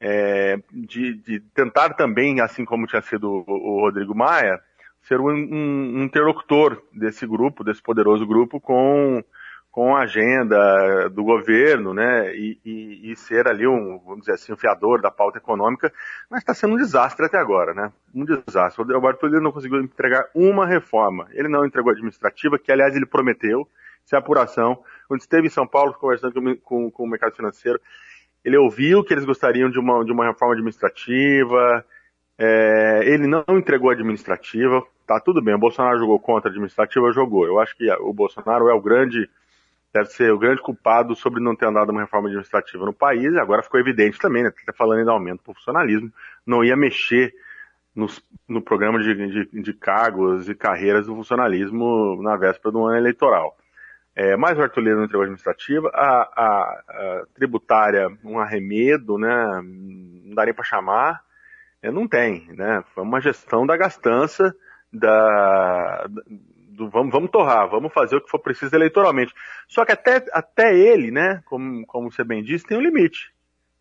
é, 0.00 0.58
de, 0.72 1.14
de, 1.14 1.40
tentar 1.54 1.90
também, 1.90 2.40
assim 2.40 2.64
como 2.64 2.86
tinha 2.86 3.02
sido 3.02 3.44
o, 3.46 3.52
o 3.52 3.80
Rodrigo 3.80 4.14
Maia, 4.14 4.58
ser 5.02 5.20
um, 5.20 5.28
um, 5.28 6.02
interlocutor 6.02 6.82
desse 6.92 7.26
grupo, 7.26 7.62
desse 7.62 7.82
poderoso 7.82 8.26
grupo, 8.26 8.58
com, 8.58 9.22
com 9.70 9.94
a 9.94 10.02
agenda 10.02 11.08
do 11.10 11.22
governo, 11.22 11.92
né, 11.92 12.34
e, 12.34 12.58
e, 12.64 13.12
e, 13.12 13.16
ser 13.16 13.46
ali 13.46 13.66
um, 13.66 13.98
vamos 13.98 14.20
dizer 14.20 14.32
assim, 14.32 14.52
um 14.52 14.56
fiador 14.56 15.02
da 15.02 15.10
pauta 15.10 15.38
econômica, 15.38 15.92
mas 16.30 16.40
está 16.40 16.54
sendo 16.54 16.74
um 16.74 16.78
desastre 16.78 17.26
até 17.26 17.38
agora, 17.38 17.74
né, 17.74 17.92
um 18.14 18.24
desastre. 18.24 18.82
O 18.82 18.94
Alberto 18.94 19.26
Lira 19.26 19.40
não 19.40 19.52
conseguiu 19.52 19.80
entregar 19.80 20.28
uma 20.34 20.66
reforma, 20.66 21.28
ele 21.32 21.48
não 21.48 21.64
entregou 21.66 21.90
a 21.90 21.92
administrativa, 21.92 22.58
que 22.58 22.72
aliás 22.72 22.96
ele 22.96 23.06
prometeu, 23.06 23.68
se 24.04 24.16
apuração, 24.16 24.82
quando 25.06 25.20
esteve 25.20 25.46
em 25.46 25.50
São 25.50 25.66
Paulo 25.66 25.92
conversando 25.94 26.32
com, 26.32 26.56
com, 26.56 26.90
com 26.90 27.04
o 27.04 27.08
mercado 27.08 27.36
financeiro, 27.36 27.80
ele 28.44 28.56
ouviu 28.56 29.04
que 29.04 29.12
eles 29.12 29.24
gostariam 29.24 29.70
de 29.70 29.78
uma, 29.78 30.04
de 30.04 30.12
uma 30.12 30.26
reforma 30.26 30.54
administrativa, 30.54 31.84
é, 32.38 33.02
ele 33.04 33.26
não 33.26 33.44
entregou 33.50 33.90
a 33.90 33.92
administrativa, 33.92 34.82
tá 35.06 35.20
tudo 35.20 35.42
bem, 35.42 35.54
o 35.54 35.58
Bolsonaro 35.58 35.98
jogou 35.98 36.18
contra 36.18 36.48
a 36.48 36.50
administrativa, 36.50 37.12
jogou. 37.12 37.46
Eu 37.46 37.60
acho 37.60 37.76
que 37.76 37.90
o 37.92 38.12
Bolsonaro 38.12 38.68
é 38.68 38.74
o 38.74 38.80
grande, 38.80 39.28
deve 39.92 40.08
ser 40.10 40.32
o 40.32 40.38
grande 40.38 40.62
culpado 40.62 41.14
sobre 41.14 41.42
não 41.42 41.54
ter 41.54 41.66
andado 41.66 41.90
uma 41.90 42.00
reforma 42.00 42.28
administrativa 42.28 42.86
no 42.86 42.92
país, 42.92 43.34
agora 43.36 43.62
ficou 43.62 43.78
evidente 43.78 44.18
também, 44.18 44.42
né, 44.42 44.52
tá 44.64 44.72
falando 44.72 45.06
em 45.06 45.10
aumento 45.10 45.44
do 45.44 45.54
funcionalismo, 45.54 46.10
não 46.46 46.64
ia 46.64 46.76
mexer 46.76 47.34
no 48.48 48.62
programa 48.62 49.00
de, 49.00 49.14
de, 49.14 49.62
de 49.62 49.72
cargos 49.74 50.48
e 50.48 50.54
carreiras 50.54 51.06
do 51.06 51.14
funcionalismo 51.14 52.22
na 52.22 52.36
véspera 52.36 52.72
do 52.72 52.84
ano 52.86 52.96
eleitoral. 52.96 53.56
É, 54.22 54.36
mais 54.36 54.58
o 54.58 54.62
Arthur 54.62 54.82
Lira 54.82 54.96
não 54.96 55.04
entregou 55.04 55.22
administrativa, 55.22 55.90
a, 55.94 56.20
a, 56.36 56.82
a, 56.90 57.26
tributária, 57.34 58.06
um 58.22 58.38
arremedo, 58.38 59.16
né, 59.16 59.62
não 59.62 60.44
nem 60.44 60.52
para 60.52 60.62
chamar, 60.62 61.22
é, 61.80 61.90
não 61.90 62.06
tem, 62.06 62.46
né, 62.52 62.84
foi 62.94 63.02
uma 63.02 63.18
gestão 63.18 63.66
da 63.66 63.78
gastança, 63.78 64.54
da, 64.92 66.06
do, 66.68 66.90
vamos, 66.90 67.10
vamos 67.10 67.30
torrar, 67.30 67.66
vamos 67.70 67.94
fazer 67.94 68.16
o 68.16 68.20
que 68.20 68.28
for 68.28 68.40
preciso 68.40 68.76
eleitoralmente. 68.76 69.32
Só 69.66 69.86
que 69.86 69.92
até, 69.92 70.22
até 70.34 70.76
ele, 70.76 71.10
né, 71.10 71.40
como, 71.46 71.86
como 71.86 72.12
você 72.12 72.22
bem 72.22 72.42
disse, 72.42 72.66
tem 72.66 72.76
um 72.76 72.82
limite. 72.82 73.32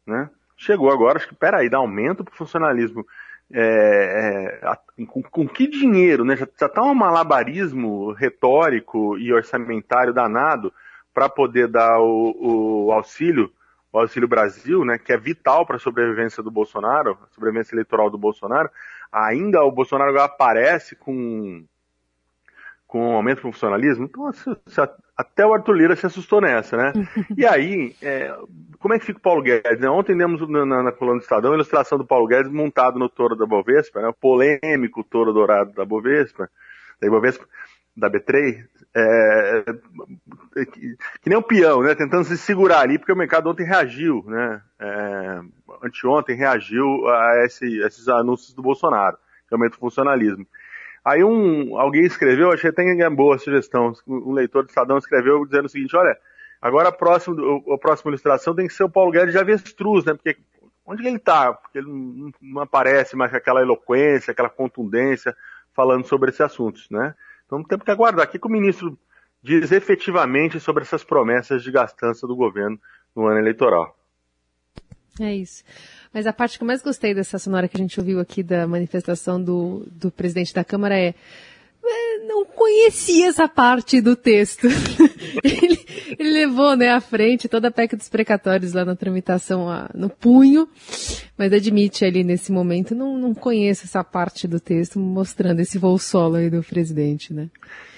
né? 0.08 0.30
Chegou 0.56 0.90
agora, 0.90 1.18
acho 1.18 1.28
que, 1.28 1.36
peraí, 1.36 1.70
dá 1.70 1.80
aumento 1.80 2.24
para 2.24 2.34
o 2.34 2.38
funcionalismo. 2.38 3.06
É, 3.52 4.60
é, 4.62 5.06
com, 5.06 5.24
com, 5.24 5.48
que 5.48 5.68
dinheiro, 5.68 6.24
né? 6.24 6.36
Já, 6.36 6.46
está 6.46 6.84
um 6.84 6.94
malabarismo 6.94 8.12
retórico 8.12 9.18
e 9.18 9.34
orçamentário 9.34 10.14
danado 10.14 10.72
para 11.14 11.28
poder 11.28 11.68
dar 11.68 12.00
o, 12.00 12.86
o, 12.88 12.92
auxílio, 12.92 13.52
o 13.92 14.00
Auxílio 14.00 14.28
Brasil, 14.28 14.86
né? 14.86 15.00
Que 15.00 15.14
é 15.14 15.18
vital 15.18 15.66
para 15.66 15.78
a 15.78 15.80
sobrevivência 15.80 16.44
do 16.44 16.52
Bolsonaro, 16.52 17.18
a 17.24 17.34
sobrevivência 17.34 17.74
eleitoral 17.74 18.10
do 18.10 18.18
Bolsonaro. 18.18 18.70
Ainda 19.12 19.64
o 19.64 19.72
Bolsonaro 19.72 20.20
aparece 20.22 20.96
com 20.96 21.66
com 22.90 23.12
um 23.12 23.16
aumento 23.16 23.44
do 23.44 23.52
funcionalismo. 23.54 24.06
Então, 24.06 24.34
se, 24.34 24.50
se, 24.66 24.82
até 25.20 25.46
o 25.46 25.54
Arthur 25.54 25.74
Lira 25.74 25.96
se 25.98 26.06
assustou 26.06 26.40
nessa, 26.40 26.78
né? 26.78 26.94
E 27.38 27.46
aí, 27.46 27.94
é, 28.02 28.34
como 28.80 28.94
é 28.94 29.00
que 29.00 29.06
fica 29.06 29.20
o 29.20 29.22
Paulo 29.22 29.42
Guedes? 29.42 29.82
Né? 29.82 29.90
Ontem 29.90 30.16
demos 30.16 30.48
na, 30.48 30.66
na, 30.66 30.84
na 30.84 30.92
coluna 30.94 31.20
do 31.20 31.24
Estadão 31.24 31.52
a 31.52 31.56
ilustração 31.56 31.98
do 31.98 32.08
Paulo 32.08 32.26
Guedes 32.26 32.50
montado 32.50 32.98
no 32.98 33.10
touro 33.10 33.36
da 33.36 33.46
Bovespa, 33.46 34.02
né? 34.02 34.08
o 34.08 34.14
polêmico 34.14 35.04
touro 35.04 35.34
dourado 35.34 35.74
da 35.74 35.84
Bovespa, 35.84 36.50
da 37.02 37.10
Bovespa, 37.10 37.46
da 37.98 38.10
B3, 38.10 38.64
é, 38.96 39.64
que, 40.72 40.96
que, 41.22 41.30
nem 41.30 41.38
um 41.38 41.42
peão, 41.42 41.84
né? 41.84 41.94
Tentando 41.96 42.24
se 42.24 42.38
segurar 42.38 42.80
ali, 42.80 42.98
porque 42.98 43.12
o 43.12 43.18
mercado 43.18 43.50
ontem 43.50 43.66
reagiu, 43.66 44.24
né? 44.26 44.62
É, 44.80 45.42
anteontem 45.84 46.38
reagiu 46.38 47.08
a 47.10 47.44
esse, 47.46 47.66
esses 47.82 48.08
anúncios 48.08 48.54
do 48.54 48.62
Bolsonaro, 48.62 49.18
que 49.50 49.54
aumenta 49.54 49.76
o 49.76 49.80
funcionalismo. 49.80 50.48
Aí 51.04 51.24
um, 51.24 51.78
alguém 51.80 52.04
escreveu, 52.04 52.52
achei 52.52 52.70
até 52.70 52.84
que 52.84 53.02
é 53.02 53.10
boa 53.10 53.38
sugestão, 53.38 53.94
um 54.08 54.34
leitor 54.34 54.64
do 54.64 54.70
Estadão 54.70 54.98
escreveu 54.98 55.46
dizendo 55.46 55.66
o 55.66 55.70
seguinte, 55.70 55.96
olha, 55.96 56.18
agora 56.62 56.90
a 56.90 56.92
próxima, 56.92 57.36
a 57.74 57.78
próxima 57.78 58.12
ilustração 58.12 58.56
tem 58.56 58.68
que 58.68 58.74
ser 58.74 58.84
o 58.84 58.90
Paulo 58.90 59.12
Guedes 59.12 59.34
de 59.34 59.40
avestruz, 59.40 60.06
né? 60.06 60.14
Porque 60.14 60.38
onde 60.86 61.06
ele 61.06 61.18
está? 61.18 61.54
Porque 61.54 61.78
ele 61.78 61.88
não, 61.88 62.32
não, 62.42 62.62
aparece 62.62 63.16
mais 63.16 63.34
aquela 63.34 63.62
eloquência, 63.62 64.32
aquela 64.32 64.50
contundência 64.50 65.36
falando 65.74 66.06
sobre 66.06 66.30
esses 66.30 66.42
assuntos, 66.42 66.90
né? 66.90 67.16
Então 67.46 67.64
temos 67.64 67.86
que 67.86 67.92
aguardar. 67.92 68.26
O 68.26 68.30
que 68.30 68.40
o 68.42 68.50
ministro 68.50 68.98
diz 69.42 69.72
efetivamente 69.72 70.60
sobre 70.60 70.84
essas 70.84 71.04
promessas 71.04 71.64
de 71.64 71.72
gastança 71.72 72.28
do 72.28 72.36
governo 72.36 72.80
no 73.16 73.28
ano 73.28 73.40
eleitoral? 73.40 73.99
É 75.20 75.36
isso. 75.36 75.64
Mas 76.14 76.26
a 76.26 76.34
parte 76.34 76.58
que 76.58 76.64
eu 76.64 76.68
mais 76.68 76.82
gostei 76.82 77.14
dessa 77.14 77.38
sonora 77.38 77.68
que 77.68 77.76
a 77.76 77.80
gente 77.80 78.00
ouviu 78.00 78.20
aqui 78.20 78.42
da 78.42 78.66
manifestação 78.66 79.42
do, 79.42 79.86
do 79.92 80.10
presidente 80.10 80.54
da 80.54 80.64
Câmara 80.64 80.98
é, 80.98 81.14
é 81.84 82.18
não 82.26 82.46
conhecia 82.46 83.28
essa 83.28 83.48
parte 83.48 84.00
do 84.00 84.16
texto. 84.16 84.68
ele, 85.44 85.86
ele, 86.18 86.32
levou 86.32 86.76
né, 86.76 86.90
à 86.90 87.02
frente 87.02 87.50
toda 87.50 87.68
a 87.68 87.72
PEC 87.72 87.98
dos 87.98 88.08
precatórios 88.08 88.74
lá 88.74 88.86
na 88.86 88.96
tramitação 88.96 89.68
no 89.94 90.10
punho, 90.10 90.70
mas 91.38 91.52
admite 91.52 92.06
ali 92.06 92.24
nesse 92.24 92.52
momento, 92.52 92.96
não, 92.96 93.18
não 93.18 93.34
conheço 93.34 93.86
essa 93.86 94.04
parte 94.04 94.48
do 94.48 94.60
texto, 94.60 95.00
mostrando 95.00 95.60
esse 95.60 95.78
voo 95.78 96.00
solo 96.00 96.36
aí 96.36 96.50
do 96.50 96.64
presidente, 96.64 97.34
né? 97.34 97.50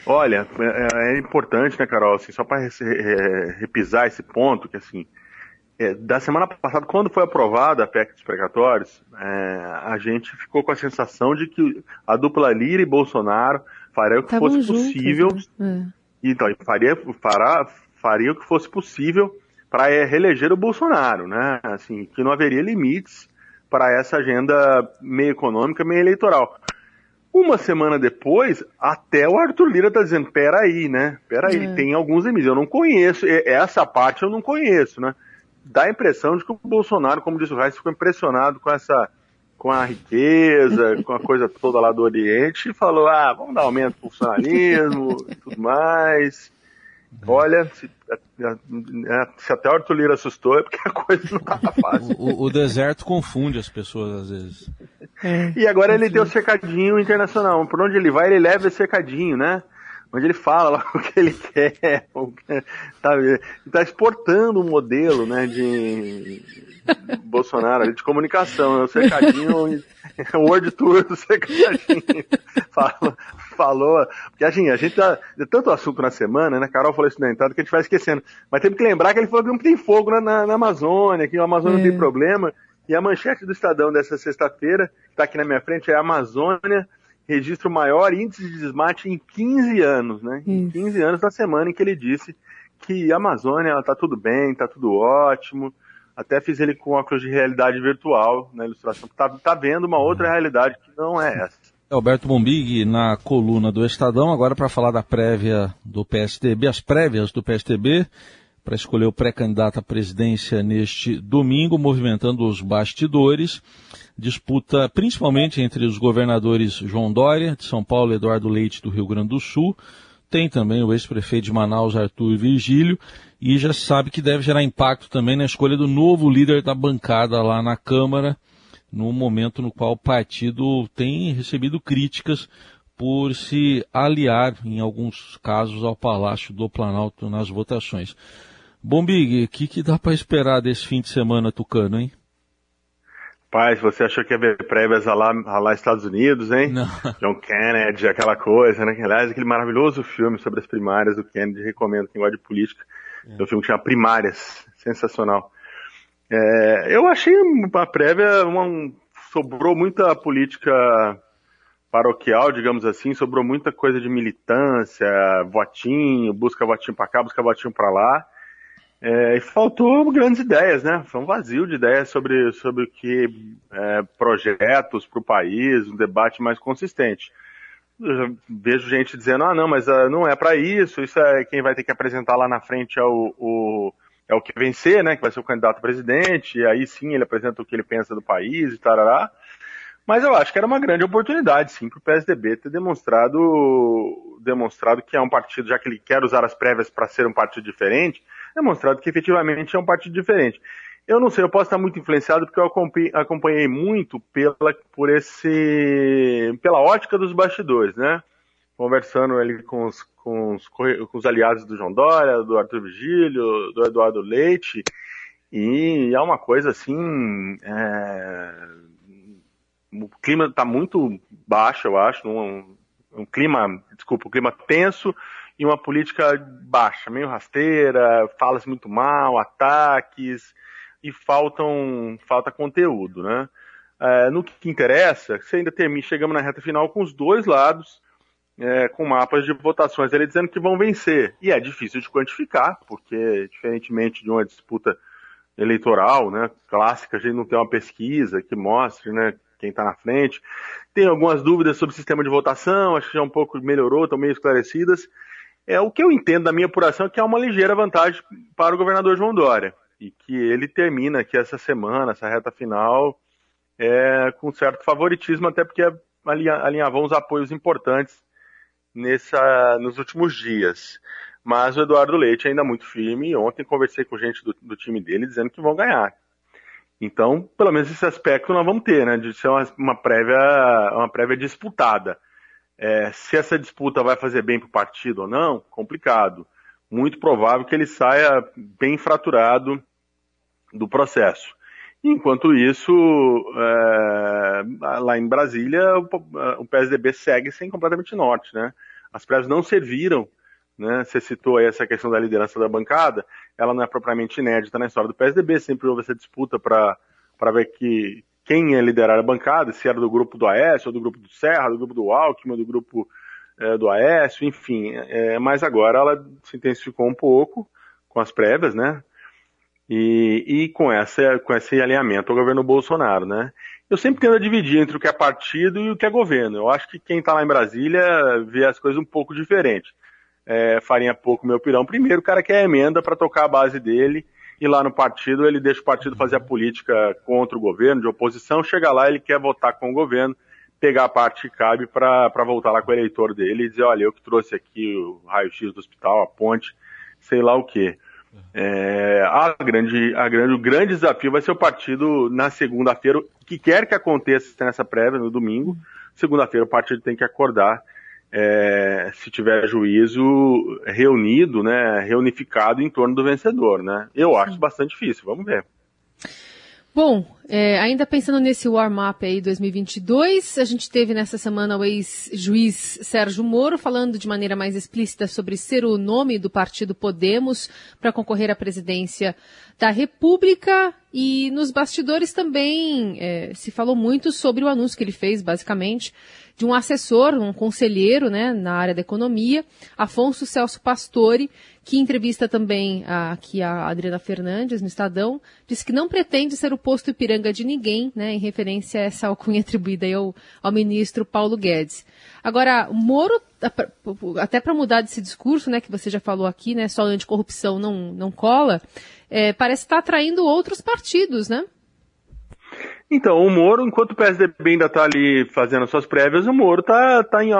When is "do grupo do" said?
309.98-310.46, 310.94-311.30, 311.70-312.12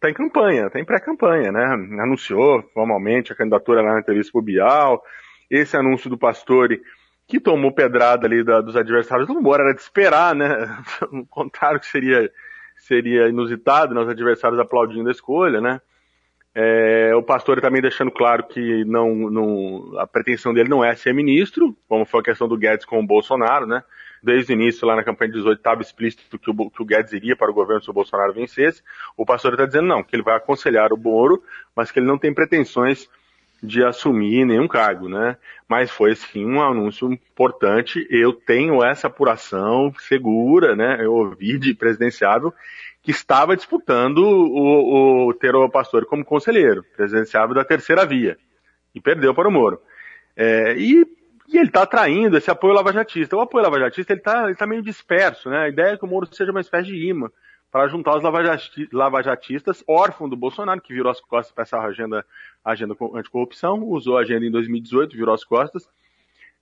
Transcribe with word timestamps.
tá 0.00 0.10
em 0.10 0.14
campanha, 0.14 0.66
está 0.66 0.80
em 0.80 0.84
pré-campanha, 0.84 1.52
né? 1.52 1.64
Anunciou 2.02 2.60
formalmente 2.74 3.32
a 3.32 3.36
candidatura 3.36 3.80
lá 3.80 3.94
na 3.94 4.00
entrevista 4.00 4.32
pro 4.32 4.42
Bial, 4.42 5.00
esse 5.48 5.76
anúncio 5.76 6.10
do 6.10 6.18
Pastore, 6.18 6.82
que 7.28 7.38
tomou 7.38 7.72
pedrada 7.72 8.26
ali 8.26 8.42
da, 8.42 8.60
dos 8.60 8.76
adversários 8.76 9.28
do 9.28 9.40
Moro, 9.40 9.62
era 9.62 9.72
de 9.72 9.80
esperar, 9.80 10.34
né? 10.34 10.48
O 11.12 11.24
contrário 11.26 11.78
que 11.78 11.86
seria, 11.86 12.28
seria 12.92 13.28
inusitado, 13.28 13.94
né? 13.94 14.02
os 14.02 14.08
adversários 14.08 14.60
aplaudindo 14.60 15.08
a 15.08 15.12
escolha, 15.12 15.60
né? 15.60 15.80
É, 16.54 17.14
o 17.16 17.22
Pastore 17.22 17.62
também 17.62 17.80
deixando 17.80 18.10
claro 18.10 18.44
que 18.44 18.84
não, 18.84 19.14
não, 19.30 19.98
a 19.98 20.06
pretensão 20.06 20.52
dele 20.52 20.68
não 20.68 20.84
é 20.84 20.94
ser 20.94 21.14
ministro, 21.14 21.74
como 21.88 22.04
foi 22.04 22.20
a 22.20 22.24
questão 22.24 22.46
do 22.46 22.58
Guedes 22.58 22.84
com 22.84 23.00
o 23.00 23.06
Bolsonaro, 23.06 23.66
né? 23.66 23.82
desde 24.22 24.52
o 24.52 24.54
início, 24.54 24.86
lá 24.86 24.94
na 24.94 25.02
campanha 25.02 25.32
de 25.32 25.38
18, 25.38 25.58
estava 25.58 25.82
explícito 25.82 26.38
que 26.38 26.50
o, 26.50 26.70
que 26.70 26.82
o 26.82 26.84
Guedes 26.84 27.12
iria 27.12 27.34
para 27.34 27.50
o 27.50 27.54
governo 27.54 27.82
se 27.82 27.90
o 27.90 27.94
Bolsonaro 27.94 28.32
vencesse. 28.32 28.82
O 29.16 29.26
pastor 29.26 29.52
está 29.52 29.66
dizendo 29.66 29.88
não, 29.88 30.04
que 30.04 30.14
ele 30.14 30.22
vai 30.22 30.36
aconselhar 30.36 30.92
o 30.92 30.96
Moro, 30.96 31.42
mas 31.74 31.90
que 31.90 31.98
ele 31.98 32.06
não 32.06 32.18
tem 32.18 32.32
pretensões 32.32 33.08
de 33.62 33.84
assumir 33.84 34.44
nenhum 34.44 34.66
cargo, 34.66 35.08
né? 35.08 35.36
Mas 35.68 35.90
foi 35.90 36.16
sim 36.16 36.44
um 36.44 36.60
anúncio 36.60 37.12
importante. 37.12 38.04
Eu 38.10 38.32
tenho 38.32 38.82
essa 38.82 39.06
apuração 39.06 39.92
segura, 40.00 40.74
né? 40.74 40.98
Eu 41.00 41.12
ouvi 41.12 41.58
de 41.58 41.72
presidenciável 41.72 42.52
que 43.02 43.10
estava 43.10 43.56
disputando 43.56 44.18
o, 44.18 45.30
o 45.30 45.68
pastor 45.70 46.06
como 46.06 46.24
conselheiro, 46.24 46.84
presidenciável 46.96 47.54
da 47.54 47.64
terceira 47.64 48.04
via, 48.04 48.36
e 48.94 49.00
perdeu 49.00 49.34
para 49.34 49.48
o 49.48 49.52
Moro. 49.52 49.80
É, 50.36 50.74
e 50.76 51.06
e 51.48 51.58
ele 51.58 51.66
está 51.66 51.82
atraindo 51.82 52.38
esse 52.38 52.50
apoio 52.50 52.72
lavajatista. 52.72 53.36
O 53.36 53.40
apoio 53.40 53.62
lavajatista 53.62 54.14
ele 54.14 54.20
está 54.20 54.46
ele 54.46 54.54
tá 54.54 54.66
meio 54.66 54.82
disperso, 54.82 55.50
né? 55.50 55.64
A 55.64 55.68
ideia 55.68 55.92
é 55.92 55.96
que 55.98 56.04
o 56.04 56.08
Moro 56.08 56.26
seja 56.32 56.50
uma 56.50 56.62
espécie 56.62 56.86
de 56.86 57.08
imã 57.08 57.30
para 57.72 57.88
juntar 57.88 58.18
os 58.18 58.22
lavajatistas, 58.92 59.82
órfão 59.88 60.28
do 60.28 60.36
Bolsonaro, 60.36 60.78
que 60.78 60.92
virou 60.92 61.10
as 61.10 61.22
costas 61.22 61.54
para 61.54 61.62
essa 61.62 61.78
agenda, 61.78 62.22
agenda 62.62 62.94
anticorrupção, 63.14 63.82
usou 63.84 64.18
a 64.18 64.20
agenda 64.20 64.44
em 64.44 64.50
2018, 64.50 65.16
virou 65.16 65.34
as 65.34 65.42
costas, 65.42 65.88